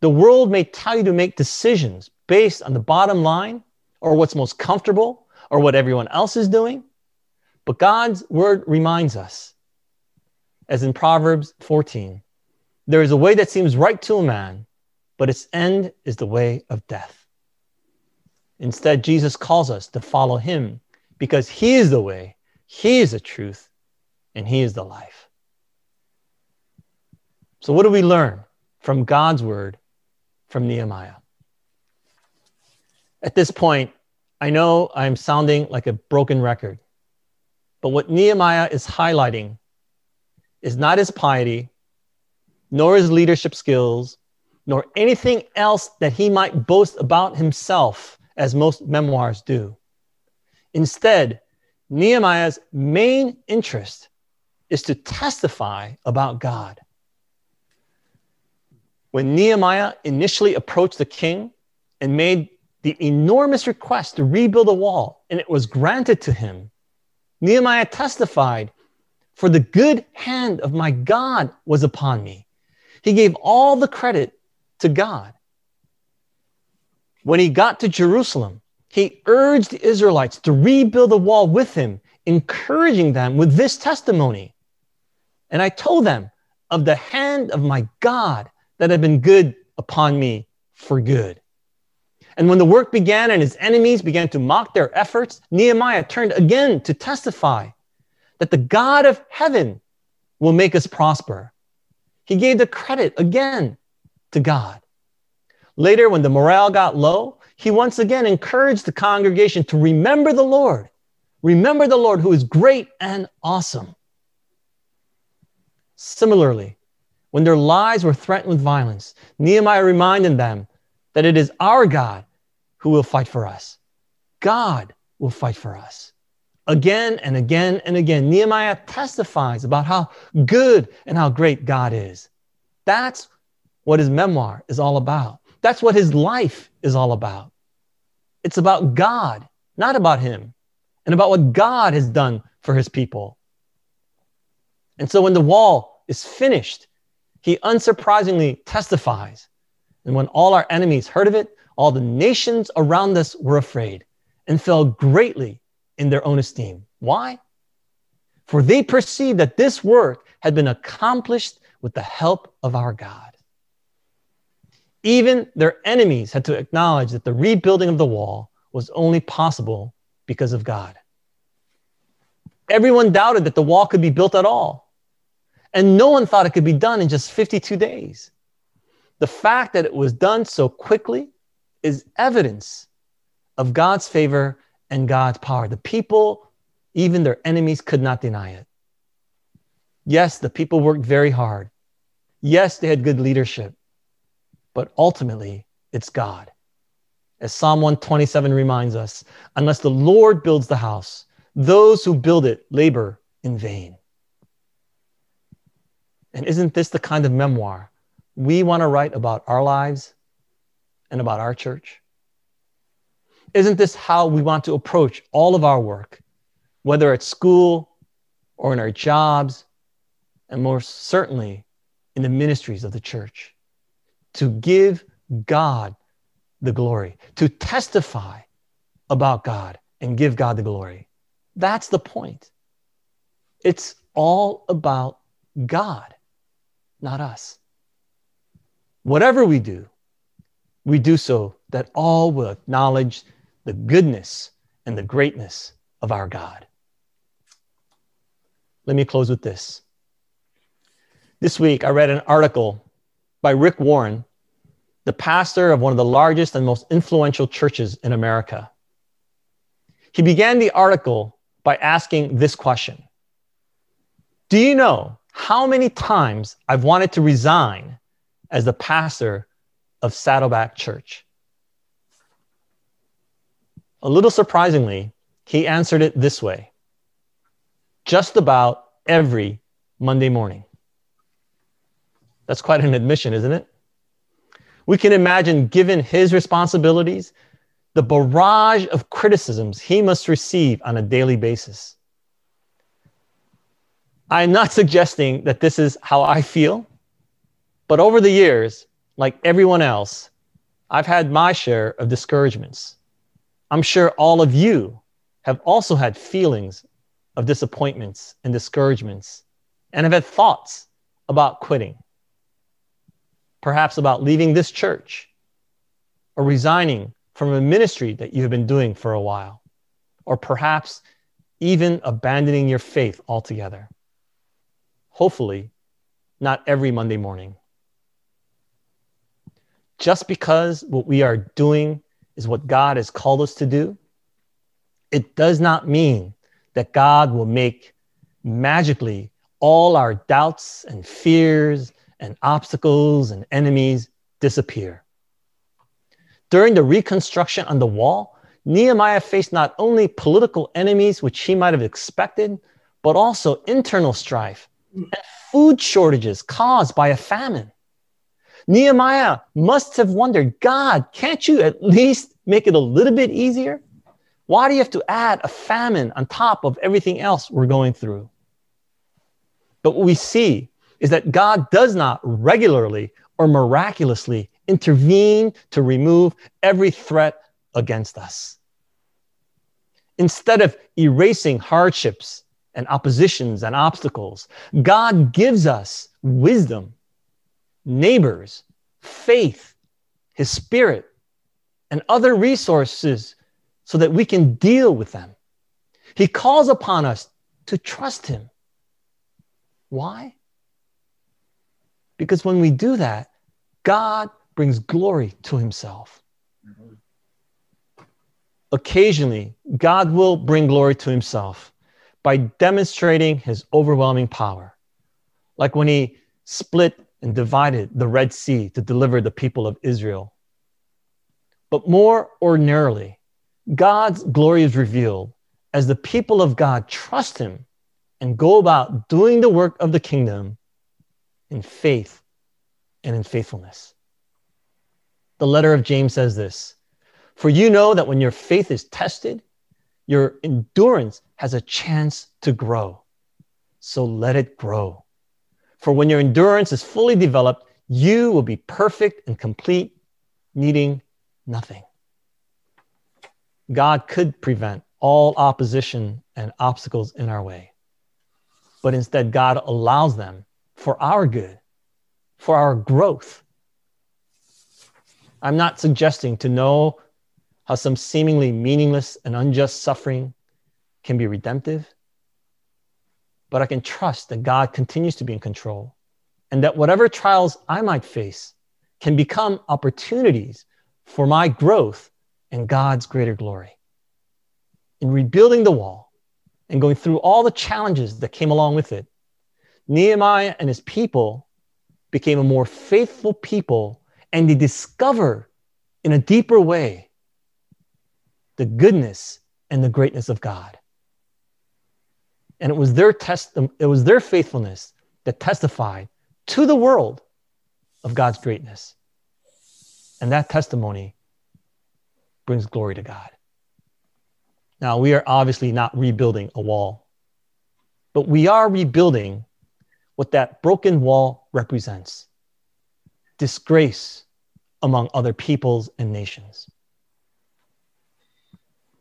The 0.00 0.10
world 0.10 0.50
may 0.50 0.64
tell 0.64 0.96
you 0.96 1.04
to 1.04 1.12
make 1.12 1.36
decisions 1.36 2.10
based 2.26 2.62
on 2.62 2.74
the 2.74 2.80
bottom 2.80 3.22
line 3.22 3.62
or 4.00 4.14
what's 4.14 4.34
most 4.34 4.58
comfortable 4.58 5.26
or 5.50 5.60
what 5.60 5.74
everyone 5.74 6.08
else 6.08 6.36
is 6.36 6.48
doing. 6.48 6.84
But 7.64 7.78
God's 7.78 8.22
word 8.28 8.64
reminds 8.66 9.16
us, 9.16 9.54
as 10.68 10.82
in 10.82 10.92
Proverbs 10.92 11.54
14, 11.60 12.22
there 12.86 13.02
is 13.02 13.10
a 13.10 13.16
way 13.16 13.34
that 13.34 13.50
seems 13.50 13.76
right 13.76 14.00
to 14.02 14.16
a 14.16 14.22
man, 14.22 14.66
but 15.16 15.30
its 15.30 15.48
end 15.52 15.92
is 16.04 16.16
the 16.16 16.26
way 16.26 16.64
of 16.68 16.86
death. 16.86 17.26
Instead, 18.58 19.04
Jesus 19.04 19.36
calls 19.36 19.70
us 19.70 19.88
to 19.88 20.00
follow 20.00 20.36
him 20.36 20.80
because 21.18 21.48
he 21.48 21.76
is 21.76 21.90
the 21.90 22.00
way, 22.00 22.36
he 22.66 23.00
is 23.00 23.12
the 23.12 23.20
truth, 23.20 23.68
and 24.34 24.46
he 24.46 24.60
is 24.60 24.74
the 24.74 24.84
life. 24.84 25.28
So, 27.64 27.72
what 27.72 27.84
do 27.84 27.88
we 27.88 28.02
learn 28.02 28.44
from 28.80 29.04
God's 29.04 29.42
word 29.42 29.78
from 30.50 30.68
Nehemiah? 30.68 31.14
At 33.22 33.34
this 33.34 33.50
point, 33.50 33.90
I 34.38 34.50
know 34.50 34.90
I'm 34.94 35.16
sounding 35.16 35.68
like 35.70 35.86
a 35.86 35.94
broken 35.94 36.42
record, 36.42 36.78
but 37.80 37.88
what 37.88 38.10
Nehemiah 38.10 38.68
is 38.70 38.86
highlighting 38.86 39.56
is 40.60 40.76
not 40.76 40.98
his 40.98 41.10
piety, 41.10 41.70
nor 42.70 42.96
his 42.96 43.10
leadership 43.10 43.54
skills, 43.54 44.18
nor 44.66 44.84
anything 44.94 45.44
else 45.56 45.88
that 46.00 46.12
he 46.12 46.28
might 46.28 46.66
boast 46.66 46.98
about 47.00 47.34
himself, 47.34 48.18
as 48.36 48.54
most 48.54 48.86
memoirs 48.86 49.40
do. 49.40 49.74
Instead, 50.74 51.40
Nehemiah's 51.88 52.58
main 52.74 53.38
interest 53.48 54.10
is 54.68 54.82
to 54.82 54.94
testify 54.94 55.92
about 56.04 56.40
God. 56.40 56.78
When 59.14 59.36
Nehemiah 59.36 59.92
initially 60.02 60.56
approached 60.56 60.98
the 60.98 61.04
king 61.04 61.52
and 62.00 62.16
made 62.16 62.48
the 62.82 62.96
enormous 62.98 63.68
request 63.68 64.16
to 64.16 64.24
rebuild 64.24 64.66
a 64.66 64.74
wall, 64.74 65.24
and 65.30 65.38
it 65.38 65.48
was 65.48 65.66
granted 65.66 66.20
to 66.22 66.32
him, 66.32 66.72
Nehemiah 67.40 67.84
testified, 67.84 68.72
For 69.36 69.48
the 69.48 69.60
good 69.60 70.04
hand 70.14 70.62
of 70.62 70.72
my 70.72 70.90
God 70.90 71.52
was 71.64 71.84
upon 71.84 72.24
me. 72.24 72.48
He 73.04 73.12
gave 73.12 73.36
all 73.36 73.76
the 73.76 73.86
credit 73.86 74.36
to 74.80 74.88
God. 74.88 75.32
When 77.22 77.38
he 77.38 77.50
got 77.50 77.78
to 77.80 77.88
Jerusalem, 77.88 78.62
he 78.88 79.22
urged 79.26 79.70
the 79.70 79.86
Israelites 79.86 80.38
to 80.38 80.50
rebuild 80.50 81.12
the 81.12 81.18
wall 81.18 81.46
with 81.46 81.72
him, 81.72 82.00
encouraging 82.26 83.12
them 83.12 83.36
with 83.36 83.54
this 83.54 83.76
testimony. 83.76 84.56
And 85.50 85.62
I 85.62 85.68
told 85.68 86.04
them 86.04 86.32
of 86.68 86.84
the 86.84 86.96
hand 86.96 87.52
of 87.52 87.62
my 87.62 87.86
God 88.00 88.50
that 88.78 88.90
had 88.90 89.00
been 89.00 89.20
good 89.20 89.54
upon 89.78 90.18
me 90.18 90.48
for 90.72 91.00
good. 91.00 91.40
And 92.36 92.48
when 92.48 92.58
the 92.58 92.64
work 92.64 92.90
began 92.90 93.30
and 93.30 93.40
his 93.40 93.56
enemies 93.60 94.02
began 94.02 94.28
to 94.30 94.38
mock 94.38 94.74
their 94.74 94.96
efforts, 94.96 95.40
Nehemiah 95.50 96.04
turned 96.04 96.32
again 96.32 96.80
to 96.82 96.94
testify 96.94 97.68
that 98.38 98.50
the 98.50 98.56
God 98.56 99.06
of 99.06 99.22
heaven 99.28 99.80
will 100.40 100.52
make 100.52 100.74
us 100.74 100.86
prosper. 100.86 101.52
He 102.24 102.36
gave 102.36 102.58
the 102.58 102.66
credit 102.66 103.14
again 103.18 103.76
to 104.32 104.40
God. 104.40 104.80
Later, 105.76 106.08
when 106.08 106.22
the 106.22 106.28
morale 106.28 106.70
got 106.70 106.96
low, 106.96 107.38
he 107.56 107.70
once 107.70 107.98
again 107.98 108.26
encouraged 108.26 108.84
the 108.84 108.92
congregation 108.92 109.64
to 109.64 109.78
remember 109.78 110.32
the 110.32 110.42
Lord. 110.42 110.88
Remember 111.42 111.86
the 111.86 111.96
Lord 111.96 112.20
who 112.20 112.32
is 112.32 112.42
great 112.42 112.88
and 113.00 113.28
awesome. 113.42 113.94
Similarly, 115.96 116.76
when 117.34 117.42
their 117.42 117.56
lives 117.56 118.04
were 118.04 118.14
threatened 118.14 118.48
with 118.48 118.60
violence, 118.60 119.16
Nehemiah 119.40 119.82
reminded 119.82 120.38
them 120.38 120.68
that 121.14 121.24
it 121.24 121.36
is 121.36 121.50
our 121.58 121.84
God 121.84 122.24
who 122.76 122.90
will 122.90 123.02
fight 123.02 123.26
for 123.26 123.44
us. 123.44 123.76
God 124.38 124.94
will 125.18 125.30
fight 125.30 125.56
for 125.56 125.76
us. 125.76 126.12
Again 126.68 127.18
and 127.24 127.36
again 127.36 127.82
and 127.86 127.96
again, 127.96 128.30
Nehemiah 128.30 128.78
testifies 128.86 129.64
about 129.64 129.84
how 129.84 130.10
good 130.44 130.86
and 131.06 131.18
how 131.18 131.28
great 131.28 131.64
God 131.64 131.92
is. 131.92 132.28
That's 132.84 133.26
what 133.82 133.98
his 133.98 134.10
memoir 134.10 134.62
is 134.68 134.78
all 134.78 134.96
about. 134.96 135.40
That's 135.60 135.82
what 135.82 135.96
his 135.96 136.14
life 136.14 136.70
is 136.82 136.94
all 136.94 137.10
about. 137.10 137.50
It's 138.44 138.58
about 138.58 138.94
God, 138.94 139.44
not 139.76 139.96
about 139.96 140.20
him, 140.20 140.54
and 141.04 141.12
about 141.12 141.30
what 141.30 141.52
God 141.52 141.94
has 141.94 142.08
done 142.08 142.44
for 142.60 142.76
his 142.76 142.88
people. 142.88 143.38
And 145.00 145.10
so 145.10 145.20
when 145.20 145.32
the 145.32 145.40
wall 145.40 146.04
is 146.06 146.22
finished, 146.22 146.86
he 147.44 147.58
unsurprisingly 147.58 148.58
testifies. 148.64 149.48
And 150.06 150.14
when 150.14 150.28
all 150.28 150.54
our 150.54 150.66
enemies 150.70 151.06
heard 151.06 151.28
of 151.28 151.34
it, 151.34 151.54
all 151.76 151.92
the 151.92 152.00
nations 152.00 152.70
around 152.74 153.18
us 153.18 153.36
were 153.36 153.58
afraid 153.58 154.06
and 154.46 154.60
fell 154.60 154.86
greatly 154.86 155.60
in 155.98 156.08
their 156.08 156.26
own 156.26 156.38
esteem. 156.38 156.86
Why? 157.00 157.38
For 158.46 158.62
they 158.62 158.82
perceived 158.82 159.40
that 159.40 159.58
this 159.58 159.84
work 159.84 160.26
had 160.40 160.54
been 160.54 160.68
accomplished 160.68 161.58
with 161.82 161.92
the 161.92 162.00
help 162.00 162.54
of 162.62 162.74
our 162.74 162.94
God. 162.94 163.36
Even 165.02 165.46
their 165.54 165.76
enemies 165.84 166.32
had 166.32 166.46
to 166.46 166.56
acknowledge 166.56 167.10
that 167.10 167.24
the 167.24 167.34
rebuilding 167.34 167.90
of 167.90 167.98
the 167.98 168.06
wall 168.06 168.52
was 168.72 168.88
only 168.94 169.20
possible 169.20 169.94
because 170.24 170.54
of 170.54 170.64
God. 170.64 170.96
Everyone 172.70 173.12
doubted 173.12 173.44
that 173.44 173.54
the 173.54 173.62
wall 173.62 173.86
could 173.86 174.00
be 174.00 174.08
built 174.08 174.34
at 174.34 174.46
all. 174.46 174.83
And 175.74 175.98
no 175.98 176.08
one 176.08 176.24
thought 176.24 176.46
it 176.46 176.50
could 176.50 176.64
be 176.64 176.72
done 176.72 177.02
in 177.02 177.08
just 177.08 177.32
52 177.32 177.76
days. 177.76 178.30
The 179.18 179.26
fact 179.26 179.72
that 179.72 179.84
it 179.84 179.92
was 179.92 180.12
done 180.12 180.44
so 180.44 180.68
quickly 180.68 181.30
is 181.82 182.04
evidence 182.16 182.86
of 183.58 183.72
God's 183.72 184.08
favor 184.08 184.58
and 184.88 185.08
God's 185.08 185.38
power. 185.38 185.66
The 185.66 185.76
people, 185.76 186.50
even 186.94 187.24
their 187.24 187.40
enemies, 187.44 187.80
could 187.80 188.00
not 188.00 188.20
deny 188.20 188.50
it. 188.50 188.66
Yes, 190.06 190.38
the 190.38 190.50
people 190.50 190.80
worked 190.80 191.04
very 191.04 191.30
hard. 191.30 191.70
Yes, 192.40 192.78
they 192.78 192.88
had 192.88 193.02
good 193.02 193.20
leadership. 193.20 193.74
But 194.74 194.92
ultimately, 194.96 195.66
it's 195.92 196.10
God. 196.10 196.50
As 197.40 197.52
Psalm 197.52 197.80
127 197.80 198.52
reminds 198.52 198.94
us, 198.94 199.24
unless 199.56 199.80
the 199.80 199.90
Lord 199.90 200.42
builds 200.42 200.66
the 200.66 200.76
house, 200.76 201.26
those 201.56 202.04
who 202.04 202.14
build 202.14 202.46
it 202.46 202.66
labor 202.70 203.20
in 203.42 203.58
vain. 203.58 203.96
And 206.34 206.46
isn't 206.46 206.74
this 206.74 206.88
the 206.88 206.98
kind 206.98 207.24
of 207.24 207.32
memoir 207.32 207.90
we 208.34 208.64
want 208.64 208.80
to 208.80 208.88
write 208.88 209.14
about 209.14 209.44
our 209.46 209.62
lives 209.62 210.14
and 211.10 211.20
about 211.20 211.38
our 211.38 211.54
church? 211.54 212.00
Isn't 213.54 213.78
this 213.78 213.94
how 213.94 214.26
we 214.26 214.42
want 214.42 214.64
to 214.64 214.74
approach 214.74 215.22
all 215.30 215.54
of 215.54 215.64
our 215.64 215.80
work, 215.80 216.20
whether 216.82 217.12
at 217.12 217.22
school 217.22 217.88
or 218.56 218.72
in 218.72 218.80
our 218.80 218.90
jobs, 218.90 219.64
and 220.48 220.60
more 220.60 220.80
certainly 220.80 221.64
in 222.16 222.22
the 222.22 222.28
ministries 222.28 222.82
of 222.82 222.90
the 222.90 223.00
church? 223.00 223.54
To 224.34 224.50
give 224.50 225.04
God 225.46 225.94
the 226.60 226.72
glory, 226.72 227.16
to 227.36 227.48
testify 227.48 228.40
about 229.08 229.44
God 229.44 229.78
and 230.00 230.18
give 230.18 230.34
God 230.34 230.56
the 230.56 230.62
glory. 230.64 231.08
That's 231.54 231.88
the 231.88 232.00
point. 232.00 232.50
It's 233.64 233.94
all 234.14 234.64
about 234.68 235.18
God 235.66 236.14
not 237.04 237.20
us. 237.20 237.58
Whatever 239.04 239.44
we 239.44 239.60
do, 239.60 239.88
we 240.84 240.98
do 240.98 241.16
so 241.16 241.54
that 241.70 241.90
all 241.94 242.32
will 242.32 242.50
acknowledge 242.50 243.22
the 243.64 243.72
goodness 243.72 244.50
and 244.86 244.98
the 244.98 245.02
greatness 245.02 245.72
of 246.02 246.10
our 246.10 246.26
God. 246.26 246.66
Let 248.86 248.96
me 248.96 249.04
close 249.04 249.30
with 249.30 249.42
this. 249.42 249.82
This 251.40 251.60
week, 251.60 251.84
I 251.84 251.90
read 251.90 252.10
an 252.10 252.22
article 252.26 252.84
by 253.42 253.50
Rick 253.50 253.78
Warren, 253.78 254.24
the 255.04 255.12
pastor 255.12 255.70
of 255.72 255.80
one 255.80 255.92
of 255.92 255.96
the 255.98 256.04
largest 256.04 256.54
and 256.54 256.64
most 256.64 256.86
influential 256.90 257.46
churches 257.46 257.96
in 257.96 258.12
America, 258.12 258.70
He 260.12 260.22
began 260.22 260.58
the 260.58 260.70
article 260.70 261.38
by 261.62 261.76
asking 261.76 262.38
this 262.38 262.54
question 262.54 263.02
Do 264.48 264.58
you 264.58 264.74
know 264.74 265.18
how 265.36 265.66
many 265.66 265.90
times 265.90 266.56
I've 266.68 266.84
wanted 266.84 267.10
to 267.12 267.20
resign 267.20 267.98
as 268.52 268.64
the 268.64 268.72
pastor 268.72 269.48
of 270.00 270.14
Saddleback 270.14 270.76
Church? 270.76 271.26
A 274.00 274.08
little 274.08 274.30
surprisingly, 274.30 275.12
he 275.44 275.66
answered 275.66 276.02
it 276.02 276.18
this 276.18 276.40
way 276.40 276.70
just 278.04 278.36
about 278.36 278.84
every 279.06 279.60
Monday 279.98 280.28
morning. 280.28 280.64
That's 282.46 282.62
quite 282.62 282.84
an 282.84 282.94
admission, 282.94 283.34
isn't 283.34 283.52
it? 283.52 283.66
We 284.86 284.96
can 284.98 285.12
imagine, 285.12 285.66
given 285.66 285.98
his 285.98 286.32
responsibilities, 286.32 287.32
the 287.94 288.04
barrage 288.04 288.86
of 288.92 289.10
criticisms 289.10 289.80
he 289.80 290.00
must 290.00 290.28
receive 290.28 290.80
on 290.84 290.96
a 290.96 291.02
daily 291.02 291.36
basis. 291.36 291.96
I'm 294.30 294.52
not 294.52 294.72
suggesting 294.72 295.44
that 295.44 295.60
this 295.60 295.78
is 295.78 295.98
how 296.02 296.22
I 296.22 296.42
feel, 296.42 296.86
but 297.88 298.00
over 298.00 298.20
the 298.20 298.30
years, 298.30 298.86
like 299.16 299.38
everyone 299.44 299.82
else, 299.82 300.30
I've 300.90 301.06
had 301.06 301.30
my 301.30 301.52
share 301.52 301.94
of 301.98 302.08
discouragements. 302.08 302.96
I'm 303.70 303.82
sure 303.82 304.10
all 304.12 304.42
of 304.42 304.54
you 304.54 305.00
have 305.42 305.60
also 305.64 305.94
had 305.94 306.16
feelings 306.16 306.84
of 307.36 307.46
disappointments 307.46 308.34
and 308.44 308.52
discouragements 308.52 309.44
and 309.92 310.04
have 310.04 310.12
had 310.12 310.24
thoughts 310.24 310.86
about 311.28 311.60
quitting 311.60 311.96
perhaps 313.64 313.96
about 313.96 314.22
leaving 314.22 314.52
this 314.52 314.70
church 314.70 315.30
or 316.36 316.44
resigning 316.44 317.14
from 317.34 317.54
a 317.54 317.60
ministry 317.62 318.12
that 318.12 318.34
you 318.34 318.42
have 318.42 318.50
been 318.50 318.66
doing 318.66 318.94
for 318.94 319.14
a 319.14 319.20
while, 319.20 319.62
or 320.26 320.36
perhaps 320.36 321.00
even 321.60 321.98
abandoning 322.04 322.68
your 322.68 322.78
faith 322.78 323.22
altogether. 323.26 323.88
Hopefully, 325.14 325.70
not 326.40 326.64
every 326.66 326.90
Monday 326.90 327.16
morning. 327.16 327.54
Just 330.00 330.26
because 330.26 330.82
what 330.88 331.06
we 331.06 331.22
are 331.22 331.36
doing 331.36 332.02
is 332.34 332.48
what 332.48 332.66
God 332.66 332.96
has 332.96 333.10
called 333.12 333.40
us 333.40 333.54
to 333.54 333.66
do, 333.66 333.96
it 335.12 335.36
does 335.36 335.60
not 335.60 335.86
mean 335.86 336.34
that 336.72 336.92
God 336.92 337.32
will 337.32 337.46
make 337.46 337.94
magically 338.42 339.30
all 339.60 339.96
our 339.96 340.14
doubts 340.14 340.84
and 340.88 341.06
fears 341.06 341.92
and 342.18 342.36
obstacles 342.42 343.30
and 343.30 343.46
enemies 343.52 344.08
disappear. 344.40 345.04
During 346.50 346.74
the 346.74 346.82
reconstruction 346.82 347.66
on 347.66 347.78
the 347.78 347.86
wall, 347.86 348.36
Nehemiah 348.64 349.20
faced 349.20 349.52
not 349.52 349.76
only 349.78 350.08
political 350.08 350.72
enemies, 350.74 351.22
which 351.22 351.42
he 351.42 351.54
might 351.54 351.72
have 351.72 351.82
expected, 351.82 352.58
but 353.00 353.14
also 353.14 353.62
internal 353.68 354.12
strife 354.12 354.68
food 355.52 355.80
shortages 355.80 356.42
caused 356.42 356.94
by 356.94 357.08
a 357.08 357.16
famine. 357.16 357.70
Nehemiah 358.66 359.40
must 359.54 359.96
have 359.96 360.10
wondered 360.10 360.58
God, 360.60 361.06
can't 361.12 361.46
you 361.46 361.60
at 361.60 361.82
least 361.82 362.34
make 362.46 362.66
it 362.66 362.74
a 362.74 362.78
little 362.78 363.14
bit 363.14 363.30
easier? 363.30 363.80
Why 364.46 364.68
do 364.68 364.74
you 364.74 364.80
have 364.80 364.90
to 364.90 365.04
add 365.08 365.40
a 365.42 365.48
famine 365.48 366.12
on 366.16 366.26
top 366.26 366.64
of 366.64 366.78
everything 366.82 367.20
else 367.20 367.50
we're 367.50 367.66
going 367.66 367.92
through? 367.92 368.28
But 369.82 369.92
what 369.92 370.04
we 370.04 370.14
see 370.14 370.70
is 371.00 371.10
that 371.10 371.30
God 371.30 371.68
does 371.70 371.94
not 371.94 372.20
regularly 372.22 373.12
or 373.38 373.48
miraculously 373.48 374.50
intervene 374.66 375.52
to 375.70 375.82
remove 375.82 376.34
every 376.62 376.90
threat 376.90 377.40
against 377.74 378.16
us. 378.16 378.58
Instead 380.16 380.60
of 380.60 380.76
erasing 380.96 381.58
hardships 381.58 382.43
and 382.74 382.86
oppositions 382.88 383.62
and 383.62 383.74
obstacles, 383.74 384.48
God 384.82 385.32
gives 385.32 385.66
us 385.66 386.08
wisdom, 386.22 386.94
neighbors, 387.84 388.64
faith, 389.02 389.74
His 390.32 390.50
Spirit, 390.50 391.06
and 391.90 392.02
other 392.08 392.34
resources 392.34 393.36
so 393.84 393.98
that 393.98 394.12
we 394.12 394.24
can 394.24 394.54
deal 394.54 394.94
with 394.94 395.12
them. 395.12 395.34
He 396.14 396.26
calls 396.26 396.68
upon 396.68 397.04
us 397.04 397.28
to 397.66 397.78
trust 397.78 398.26
Him. 398.26 398.50
Why? 399.90 400.34
Because 402.16 402.44
when 402.44 402.60
we 402.60 402.70
do 402.70 402.96
that, 402.96 403.30
God 403.82 404.30
brings 404.54 404.78
glory 404.78 405.34
to 405.42 405.56
himself. 405.56 406.22
Occasionally, 408.72 409.54
God 409.76 410.10
will 410.12 410.36
bring 410.36 410.66
glory 410.66 410.94
to 410.96 411.10
himself 411.10 411.72
by 412.24 412.38
demonstrating 412.38 413.38
his 413.38 413.64
overwhelming 413.72 414.26
power. 414.26 414.76
Like 415.56 415.76
when 415.76 415.86
he 415.86 416.16
split 416.44 416.98
and 417.22 417.34
divided 417.34 417.90
the 417.94 418.08
Red 418.08 418.32
Sea 418.32 418.70
to 418.70 418.82
deliver 418.82 419.20
the 419.20 419.30
people 419.30 419.66
of 419.66 419.78
Israel. 419.82 420.34
But 421.70 421.88
more 421.88 422.30
ordinarily, 422.42 423.20
God's 423.72 424.24
glory 424.24 424.62
is 424.62 424.74
revealed 424.74 425.32
as 425.72 425.86
the 425.86 425.96
people 425.96 426.42
of 426.42 426.56
God 426.56 426.88
trust 426.88 427.38
him 427.38 427.66
and 428.20 428.36
go 428.36 428.58
about 428.58 429.08
doing 429.08 429.40
the 429.40 429.48
work 429.48 429.76
of 429.80 429.92
the 429.92 430.00
kingdom 430.00 430.56
in 431.50 431.62
faith 431.62 432.22
and 433.02 433.14
in 433.14 433.22
faithfulness. 433.22 433.94
The 435.38 435.46
letter 435.46 435.74
of 435.74 435.82
James 435.82 436.14
says 436.14 436.36
this 436.36 436.76
For 437.34 437.48
you 437.48 437.70
know 437.70 437.92
that 437.94 438.06
when 438.06 438.20
your 438.20 438.30
faith 438.30 438.70
is 438.70 438.84
tested, 438.84 439.42
your 440.06 440.36
endurance 440.42 441.22
has 441.44 441.52
a 441.52 441.60
chance 441.60 442.28
to 442.40 442.52
grow. 442.52 443.02
So 443.78 444.06
let 444.06 444.34
it 444.34 444.56
grow. 444.56 445.04
For 445.76 445.92
when 445.92 446.08
your 446.08 446.18
endurance 446.18 446.72
is 446.72 446.82
fully 446.82 447.16
developed, 447.16 447.66
you 447.86 448.32
will 448.32 448.40
be 448.40 448.56
perfect 448.56 449.28
and 449.28 449.38
complete, 449.38 449.94
needing 450.54 451.02
nothing. 451.46 451.82
God 453.70 454.08
could 454.08 454.40
prevent 454.40 454.84
all 455.00 455.34
opposition 455.36 456.22
and 456.34 456.50
obstacles 456.58 457.14
in 457.14 457.28
our 457.28 457.42
way, 457.42 457.72
but 458.82 458.94
instead, 458.94 459.30
God 459.30 459.60
allows 459.62 460.16
them 460.16 460.46
for 460.76 460.96
our 461.02 461.26
good, 461.26 461.58
for 462.38 462.56
our 462.56 462.74
growth. 462.74 463.42
I'm 465.42 465.58
not 465.58 465.78
suggesting 465.78 466.38
to 466.38 466.48
know 466.48 467.00
how 467.64 467.74
some 467.74 467.96
seemingly 467.96 468.50
meaningless 468.50 469.18
and 469.26 469.36
unjust 469.36 469.82
suffering 469.82 470.32
can 471.04 471.18
be 471.18 471.26
redemptive, 471.26 471.86
but 473.50 473.62
I 473.62 473.66
can 473.66 473.80
trust 473.80 474.30
that 474.30 474.42
God 474.42 474.72
continues 474.72 475.16
to 475.16 475.24
be 475.24 475.32
in 475.32 475.38
control 475.38 475.94
and 476.50 476.64
that 476.64 476.76
whatever 476.76 477.08
trials 477.08 477.56
I 477.68 477.82
might 477.82 478.04
face 478.04 478.54
can 479.00 479.16
become 479.16 479.60
opportunities 479.68 480.64
for 481.04 481.26
my 481.26 481.48
growth 481.48 482.10
and 482.50 482.68
God's 482.68 483.06
greater 483.06 483.34
glory. 483.34 483.76
In 485.00 485.10
rebuilding 485.10 485.64
the 485.64 485.72
wall 485.72 486.12
and 486.68 486.80
going 486.80 486.94
through 486.94 487.18
all 487.18 487.42
the 487.42 487.50
challenges 487.50 488.20
that 488.20 488.32
came 488.32 488.50
along 488.50 488.74
with 488.74 488.92
it, 488.92 489.06
Nehemiah 489.86 490.54
and 490.58 490.68
his 490.68 490.80
people 490.80 491.46
became 492.10 492.38
a 492.38 492.44
more 492.44 492.64
faithful 492.64 493.34
people 493.34 494.00
and 494.32 494.48
they 494.48 494.54
discover 494.54 495.50
in 496.02 496.12
a 496.12 496.18
deeper 496.18 496.58
way 496.60 497.10
the 498.56 498.66
goodness 498.66 499.40
and 499.70 499.82
the 499.82 499.88
greatness 499.88 500.28
of 500.28 500.40
God. 500.40 500.78
And 502.60 502.70
it 502.70 502.76
was 502.76 502.94
their 502.94 503.12
test, 503.12 503.56
it 503.78 503.86
was 503.86 504.04
their 504.04 504.20
faithfulness 504.20 504.92
that 505.24 505.40
testified 505.40 506.08
to 506.46 506.66
the 506.66 506.76
world 506.76 507.22
of 508.02 508.14
God's 508.14 508.38
greatness. 508.38 508.94
And 510.20 510.32
that 510.32 510.48
testimony 510.48 511.14
brings 512.46 512.66
glory 512.66 512.94
to 512.94 513.02
God. 513.02 513.30
Now, 514.80 514.98
we 514.98 515.14
are 515.14 515.24
obviously 515.26 515.72
not 515.72 515.96
rebuilding 515.96 516.50
a 516.54 516.60
wall, 516.60 517.06
but 518.12 518.28
we 518.28 518.46
are 518.48 518.68
rebuilding 518.68 519.44
what 520.16 520.30
that 520.32 520.62
broken 520.62 521.00
wall 521.00 521.48
represents 521.52 522.26
disgrace 523.38 524.24
among 524.82 525.08
other 525.14 525.32
peoples 525.32 525.90
and 525.98 526.12
nations. 526.12 526.70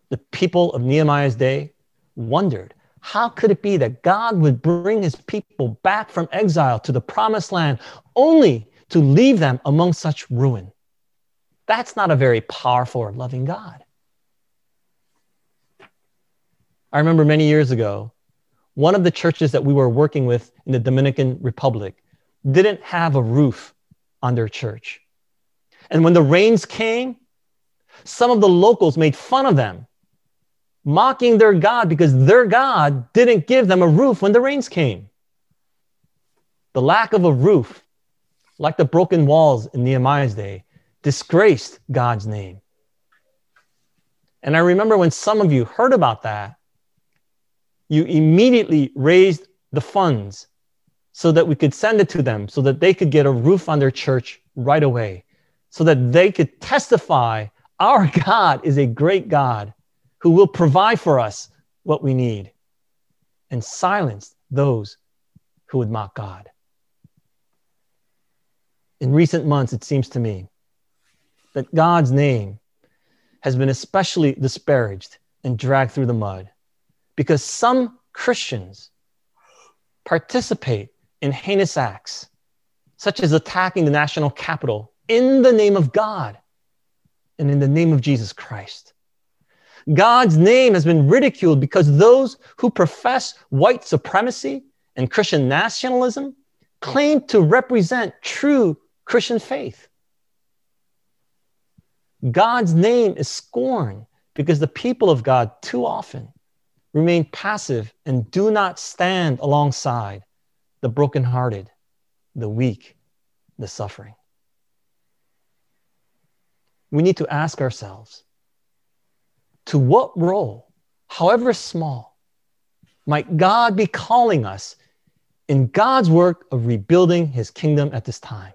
The 0.10 0.18
people 0.18 0.74
of 0.74 0.82
Nehemiah's 0.82 1.36
day 1.36 1.74
wondered 2.16 2.74
how 3.06 3.28
could 3.28 3.52
it 3.52 3.62
be 3.62 3.76
that 3.76 4.02
God 4.02 4.38
would 4.40 4.62
bring 4.62 5.04
his 5.04 5.14
people 5.14 5.78
back 5.84 6.10
from 6.10 6.30
exile 6.32 6.80
to 6.80 6.94
the 6.94 7.02
promised 7.02 7.52
land 7.52 7.80
only 8.16 8.66
to 8.92 9.00
leave 9.00 9.40
them 9.40 9.60
among 9.66 9.92
such 9.92 10.32
ruin? 10.32 10.72
That's 11.68 11.98
not 11.98 12.12
a 12.12 12.16
very 12.16 12.40
powerful 12.40 13.02
or 13.02 13.12
loving 13.12 13.44
God. 13.44 13.84
I 16.94 17.00
remember 17.00 17.26
many 17.26 17.46
years 17.46 17.72
ago, 17.72 18.14
one 18.76 18.96
of 18.96 19.04
the 19.04 19.12
churches 19.12 19.52
that 19.52 19.66
we 19.66 19.74
were 19.74 19.90
working 19.90 20.26
with 20.26 20.54
in 20.66 20.72
the 20.72 20.80
Dominican 20.80 21.40
Republic 21.42 22.02
didn't 22.50 22.82
have 22.84 23.18
a 23.18 23.22
roof 23.22 23.74
on 24.22 24.34
their 24.34 24.48
church. 24.48 25.02
And 25.92 26.06
when 26.06 26.14
the 26.14 26.22
rains 26.22 26.64
came, 26.64 27.18
some 28.06 28.32
of 28.32 28.40
the 28.40 28.48
locals 28.48 28.98
made 28.98 29.14
fun 29.14 29.46
of 29.46 29.58
them 29.58 29.88
mocking 30.86 31.38
their 31.38 31.54
God 31.54 31.90
because 31.90 32.26
their 32.26 32.46
God 32.46 33.12
didn't 33.14 33.48
give 33.48 33.68
them 33.68 33.82
a 33.82 33.88
roof 33.88 34.22
when 34.22 34.32
the 34.32 34.42
rains 34.42 34.68
came. 34.68 35.10
The 36.74 36.82
lack 36.82 37.14
of 37.14 37.24
a 37.24 37.32
roof, 37.32 37.84
like 38.58 38.78
the 38.78 38.86
broken 38.86 39.26
walls 39.26 39.68
in 39.68 39.84
Nehemiah's 39.84 40.34
day, 40.34 40.64
disgraced 41.02 41.80
God's 41.92 42.28
name. 42.28 42.62
And 44.42 44.58
I 44.58 44.60
remember 44.60 44.98
when 44.98 45.12
some 45.12 45.40
of 45.40 45.54
you 45.54 45.66
heard 45.66 45.94
about 45.94 46.24
that, 46.24 46.58
you 47.88 48.04
immediately 48.04 48.92
raised 48.96 49.48
the 49.72 49.82
funds 49.82 50.48
so 51.14 51.32
that 51.32 51.48
we 51.48 51.56
could 51.56 51.74
send 51.74 52.02
it 52.02 52.10
to 52.10 52.24
them, 52.24 52.48
so 52.48 52.62
that 52.62 52.80
they 52.80 52.94
could 52.94 53.12
get 53.12 53.26
a 53.26 53.32
roof 53.32 53.70
on 53.70 53.80
their 53.80 53.92
church 53.92 54.42
right 54.56 54.84
away, 54.84 55.24
so 55.70 55.84
that 55.84 56.12
they 56.12 56.32
could 56.32 56.60
testify 56.60 57.46
our 57.80 58.12
God 58.26 58.62
is 58.66 58.78
a 58.78 58.86
great 58.86 59.30
God 59.30 59.74
who 60.24 60.32
will 60.32 60.48
provide 60.48 61.02
for 61.02 61.20
us 61.20 61.50
what 61.84 62.02
we 62.02 62.14
need 62.14 62.50
and 63.52 63.62
silence 63.62 64.34
those 64.50 64.98
who 65.66 65.80
would 65.80 65.92
mock 65.92 66.16
God. 66.16 66.50
In 69.02 69.12
recent 69.12 69.46
months, 69.46 69.74
it 69.74 69.84
seems 69.84 70.08
to 70.10 70.22
me 70.22 70.48
that 71.54 71.76
God's 71.76 72.10
name 72.10 72.60
has 73.42 73.58
been 73.58 73.68
especially 73.68 74.32
disparaged 74.32 75.18
and 75.44 75.60
dragged 75.60 75.92
through 75.92 76.06
the 76.06 76.14
mud 76.14 76.50
because 77.18 77.44
some 77.44 78.00
Christians 78.14 78.92
participate 80.06 80.92
in 81.22 81.34
heinous 81.34 81.76
acts, 81.76 82.30
such 82.96 83.20
as 83.20 83.34
attacking 83.34 83.84
the 83.84 83.92
national 83.92 84.30
capital 84.30 84.94
in 85.10 85.42
the 85.42 85.52
name 85.52 85.76
of 85.76 85.92
God 85.92 86.38
and 87.38 87.52
in 87.52 87.60
the 87.60 87.68
name 87.68 87.92
of 87.92 88.00
Jesus 88.00 88.32
Christ. 88.32 88.93
God's 89.92 90.38
name 90.38 90.74
has 90.74 90.86
been 90.86 91.08
ridiculed 91.08 91.60
because 91.60 91.98
those 91.98 92.38
who 92.58 92.70
profess 92.70 93.34
white 93.50 93.84
supremacy 93.84 94.64
and 94.96 95.12
Christian 95.12 95.50
nationalism 95.50 96.36
claim 96.80 97.22
to 97.28 97.42
represent 97.42 98.14
true 98.22 98.78
Christian 99.06 99.40
faith. 99.40 99.88
God's 102.32 102.74
name 102.74 103.16
is 103.18 103.28
scorned 103.28 104.06
because 104.34 104.60
the 104.60 104.68
people 104.68 105.10
of 105.10 105.24
God 105.24 105.52
too 105.62 105.86
often 105.86 106.30
remain 106.94 107.26
passive 107.26 107.94
and 108.06 108.30
do 108.32 108.52
not 108.52 108.80
stand 108.80 109.40
alongside 109.40 110.24
the 110.82 110.90
brokenhearted, 110.90 111.70
the 112.36 112.50
weak, 112.50 112.96
the 113.58 113.68
suffering. 113.68 114.16
We 116.92 117.02
need 117.02 117.18
to 117.18 117.28
ask 117.28 117.60
ourselves 117.60 118.24
to 119.66 119.80
what 119.80 120.18
role, 120.20 120.72
however 121.08 121.54
small, 121.54 122.18
might 123.06 123.38
God 123.38 123.76
be 123.76 123.88
calling 123.88 124.46
us 124.46 124.76
in 125.48 125.68
God's 125.68 126.10
work 126.10 126.46
of 126.52 126.66
rebuilding 126.66 127.28
his 127.28 127.52
kingdom 127.52 127.90
at 127.94 128.06
this 128.06 128.20
time? 128.20 128.54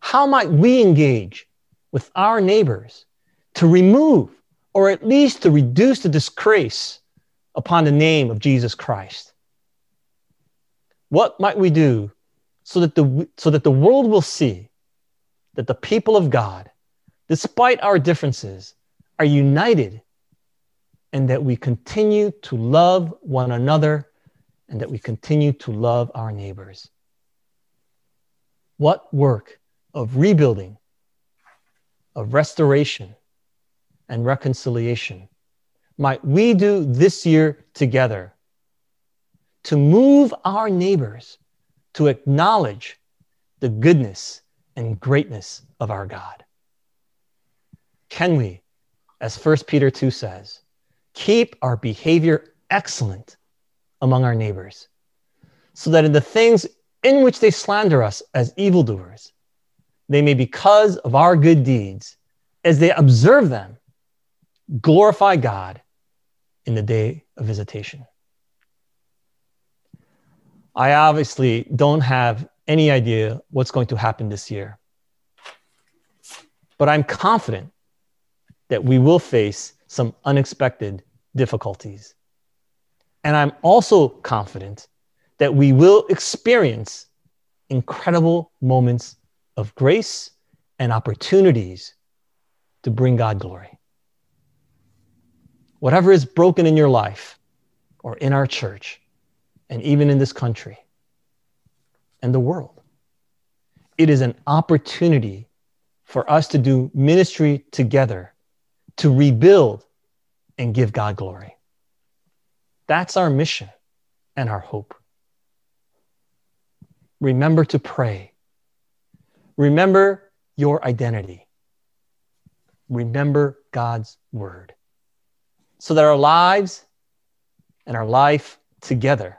How 0.00 0.26
might 0.26 0.50
we 0.50 0.82
engage 0.82 1.46
with 1.92 2.10
our 2.16 2.40
neighbors 2.40 3.06
to 3.54 3.68
remove 3.68 4.30
or 4.74 4.90
at 4.90 5.06
least 5.06 5.42
to 5.42 5.50
reduce 5.50 6.00
the 6.00 6.08
disgrace 6.08 7.00
upon 7.54 7.84
the 7.84 7.92
name 7.92 8.30
of 8.30 8.38
Jesus 8.40 8.74
Christ? 8.74 9.32
What 11.08 11.38
might 11.38 11.58
we 11.58 11.70
do 11.70 12.10
so 12.64 12.80
that 12.80 12.94
the, 12.94 13.28
so 13.36 13.50
that 13.50 13.64
the 13.64 13.70
world 13.70 14.10
will 14.10 14.22
see 14.22 14.70
that 15.54 15.66
the 15.66 15.74
people 15.74 16.16
of 16.16 16.30
God, 16.30 16.70
despite 17.28 17.82
our 17.82 17.98
differences, 17.98 18.74
are 19.18 19.24
united 19.24 20.02
and 21.12 21.28
that 21.28 21.42
we 21.42 21.56
continue 21.56 22.30
to 22.42 22.56
love 22.56 23.14
one 23.20 23.52
another 23.52 24.08
and 24.68 24.80
that 24.80 24.90
we 24.90 24.98
continue 24.98 25.52
to 25.52 25.70
love 25.70 26.10
our 26.14 26.32
neighbors? 26.32 26.90
What 28.78 29.12
work 29.12 29.60
of 29.92 30.16
rebuilding, 30.16 30.78
of 32.16 32.34
restoration, 32.34 33.14
and 34.08 34.24
reconciliation 34.24 35.28
might 35.98 36.24
we 36.24 36.54
do 36.54 36.84
this 36.84 37.24
year 37.26 37.64
together 37.74 38.34
to 39.64 39.76
move 39.76 40.34
our 40.44 40.68
neighbors 40.68 41.38
to 41.94 42.08
acknowledge 42.08 42.98
the 43.60 43.68
goodness 43.68 44.42
and 44.74 44.98
greatness 44.98 45.62
of 45.78 45.90
our 45.90 46.06
God? 46.06 46.44
Can 48.08 48.36
we, 48.36 48.61
as 49.22 49.42
1 49.42 49.58
Peter 49.68 49.90
2 49.90 50.10
says, 50.10 50.60
keep 51.14 51.56
our 51.62 51.76
behavior 51.76 52.52
excellent 52.70 53.36
among 54.02 54.24
our 54.24 54.34
neighbors, 54.34 54.88
so 55.74 55.90
that 55.90 56.04
in 56.04 56.12
the 56.12 56.20
things 56.20 56.66
in 57.02 57.22
which 57.22 57.40
they 57.40 57.50
slander 57.50 58.02
us 58.02 58.22
as 58.34 58.52
evildoers, 58.56 59.32
they 60.08 60.20
may, 60.20 60.34
because 60.34 60.96
of 60.98 61.14
our 61.14 61.36
good 61.36 61.62
deeds, 61.64 62.16
as 62.64 62.78
they 62.78 62.90
observe 62.90 63.48
them, 63.48 63.78
glorify 64.80 65.36
God 65.36 65.80
in 66.66 66.74
the 66.74 66.82
day 66.82 67.24
of 67.36 67.46
visitation. 67.46 68.04
I 70.74 70.94
obviously 70.94 71.66
don't 71.74 72.00
have 72.00 72.48
any 72.66 72.90
idea 72.90 73.40
what's 73.50 73.70
going 73.70 73.86
to 73.88 73.96
happen 73.96 74.28
this 74.28 74.50
year. 74.50 74.78
But 76.78 76.88
I'm 76.88 77.04
confident 77.04 77.72
that 78.72 78.82
we 78.82 78.98
will 78.98 79.18
face 79.18 79.74
some 79.86 80.14
unexpected 80.24 81.02
difficulties. 81.36 82.14
And 83.22 83.36
I'm 83.36 83.52
also 83.60 84.08
confident 84.08 84.88
that 85.36 85.54
we 85.54 85.74
will 85.74 86.06
experience 86.08 87.08
incredible 87.68 88.50
moments 88.62 89.16
of 89.58 89.74
grace 89.74 90.30
and 90.78 90.90
opportunities 90.90 91.92
to 92.82 92.90
bring 92.90 93.14
God 93.16 93.38
glory. 93.38 93.78
Whatever 95.80 96.10
is 96.10 96.24
broken 96.24 96.64
in 96.64 96.74
your 96.74 96.88
life 96.88 97.38
or 98.02 98.16
in 98.16 98.32
our 98.32 98.46
church, 98.46 99.02
and 99.68 99.82
even 99.82 100.08
in 100.08 100.16
this 100.16 100.32
country 100.32 100.78
and 102.22 102.34
the 102.34 102.40
world. 102.40 102.80
It 103.98 104.08
is 104.08 104.22
an 104.22 104.34
opportunity 104.46 105.46
for 106.04 106.30
us 106.30 106.48
to 106.48 106.58
do 106.58 106.90
ministry 106.94 107.66
together, 107.70 108.32
to 108.98 109.12
rebuild 109.12 109.84
and 110.58 110.74
give 110.74 110.92
God 110.92 111.16
glory. 111.16 111.56
That's 112.86 113.16
our 113.16 113.30
mission 113.30 113.70
and 114.36 114.48
our 114.48 114.58
hope. 114.60 114.94
Remember 117.20 117.64
to 117.66 117.78
pray. 117.78 118.32
Remember 119.56 120.30
your 120.56 120.84
identity. 120.84 121.46
Remember 122.88 123.58
God's 123.70 124.18
word 124.32 124.74
so 125.78 125.94
that 125.94 126.04
our 126.04 126.16
lives 126.16 126.84
and 127.86 127.96
our 127.96 128.06
life 128.06 128.58
together 128.80 129.38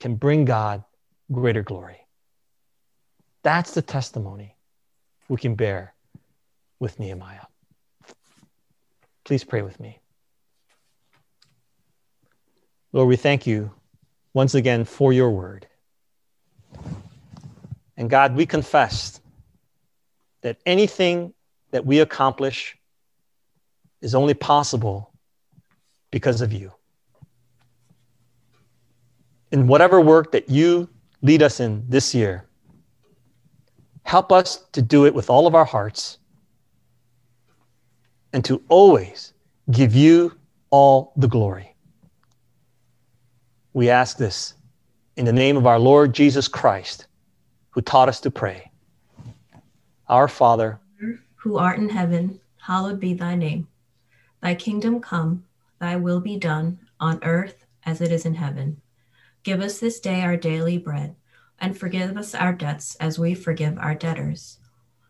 can 0.00 0.16
bring 0.16 0.44
God 0.44 0.84
greater 1.30 1.62
glory. 1.62 2.06
That's 3.42 3.74
the 3.74 3.82
testimony 3.82 4.56
we 5.28 5.36
can 5.36 5.54
bear 5.54 5.94
with 6.78 6.98
Nehemiah. 6.98 7.46
Please 9.24 9.44
pray 9.44 9.62
with 9.62 9.78
me. 9.78 10.00
Lord, 12.92 13.08
we 13.08 13.16
thank 13.16 13.46
you 13.46 13.72
once 14.34 14.54
again 14.54 14.84
for 14.84 15.12
your 15.12 15.30
word. 15.30 15.66
And 17.96 18.10
God, 18.10 18.34
we 18.34 18.46
confess 18.46 19.20
that 20.42 20.58
anything 20.66 21.34
that 21.70 21.86
we 21.86 22.00
accomplish 22.00 22.76
is 24.00 24.14
only 24.14 24.34
possible 24.34 25.12
because 26.10 26.40
of 26.40 26.52
you 26.52 26.72
in 29.52 29.66
whatever 29.66 30.00
work 30.00 30.32
that 30.32 30.48
you 30.48 30.88
lead 31.20 31.42
us 31.42 31.60
in 31.60 31.84
this 31.88 32.14
year, 32.14 32.48
help 34.02 34.32
us 34.32 34.66
to 34.72 34.82
do 34.82 35.06
it 35.06 35.14
with 35.14 35.30
all 35.30 35.46
of 35.46 35.54
our 35.54 35.64
hearts 35.64 36.18
and 38.32 38.44
to 38.44 38.62
always 38.68 39.32
give 39.70 39.94
you 39.94 40.32
all 40.70 41.12
the 41.16 41.28
glory. 41.28 41.74
We 43.72 43.90
ask 43.90 44.16
this 44.16 44.54
in 45.16 45.24
the 45.24 45.32
name 45.32 45.56
of 45.56 45.66
our 45.66 45.78
Lord 45.78 46.14
Jesus 46.14 46.48
Christ, 46.48 47.06
who 47.70 47.80
taught 47.80 48.08
us 48.08 48.20
to 48.20 48.30
pray. 48.30 48.70
Our 50.08 50.28
Father, 50.28 50.78
who 51.36 51.56
art 51.56 51.78
in 51.78 51.88
heaven, 51.88 52.40
hallowed 52.60 53.00
be 53.00 53.14
thy 53.14 53.34
name. 53.34 53.68
Thy 54.40 54.54
kingdom 54.54 55.00
come, 55.00 55.44
thy 55.78 55.96
will 55.96 56.20
be 56.20 56.36
done 56.36 56.78
on 57.00 57.22
earth 57.22 57.66
as 57.84 58.00
it 58.00 58.12
is 58.12 58.24
in 58.24 58.34
heaven. 58.34 58.80
Give 59.42 59.60
us 59.60 59.80
this 59.80 60.00
day 60.00 60.22
our 60.22 60.36
daily 60.36 60.78
bread, 60.78 61.16
and 61.58 61.76
forgive 61.76 62.16
us 62.16 62.34
our 62.34 62.52
debts 62.52 62.94
as 62.96 63.18
we 63.18 63.34
forgive 63.34 63.76
our 63.78 63.94
debtors. 63.94 64.58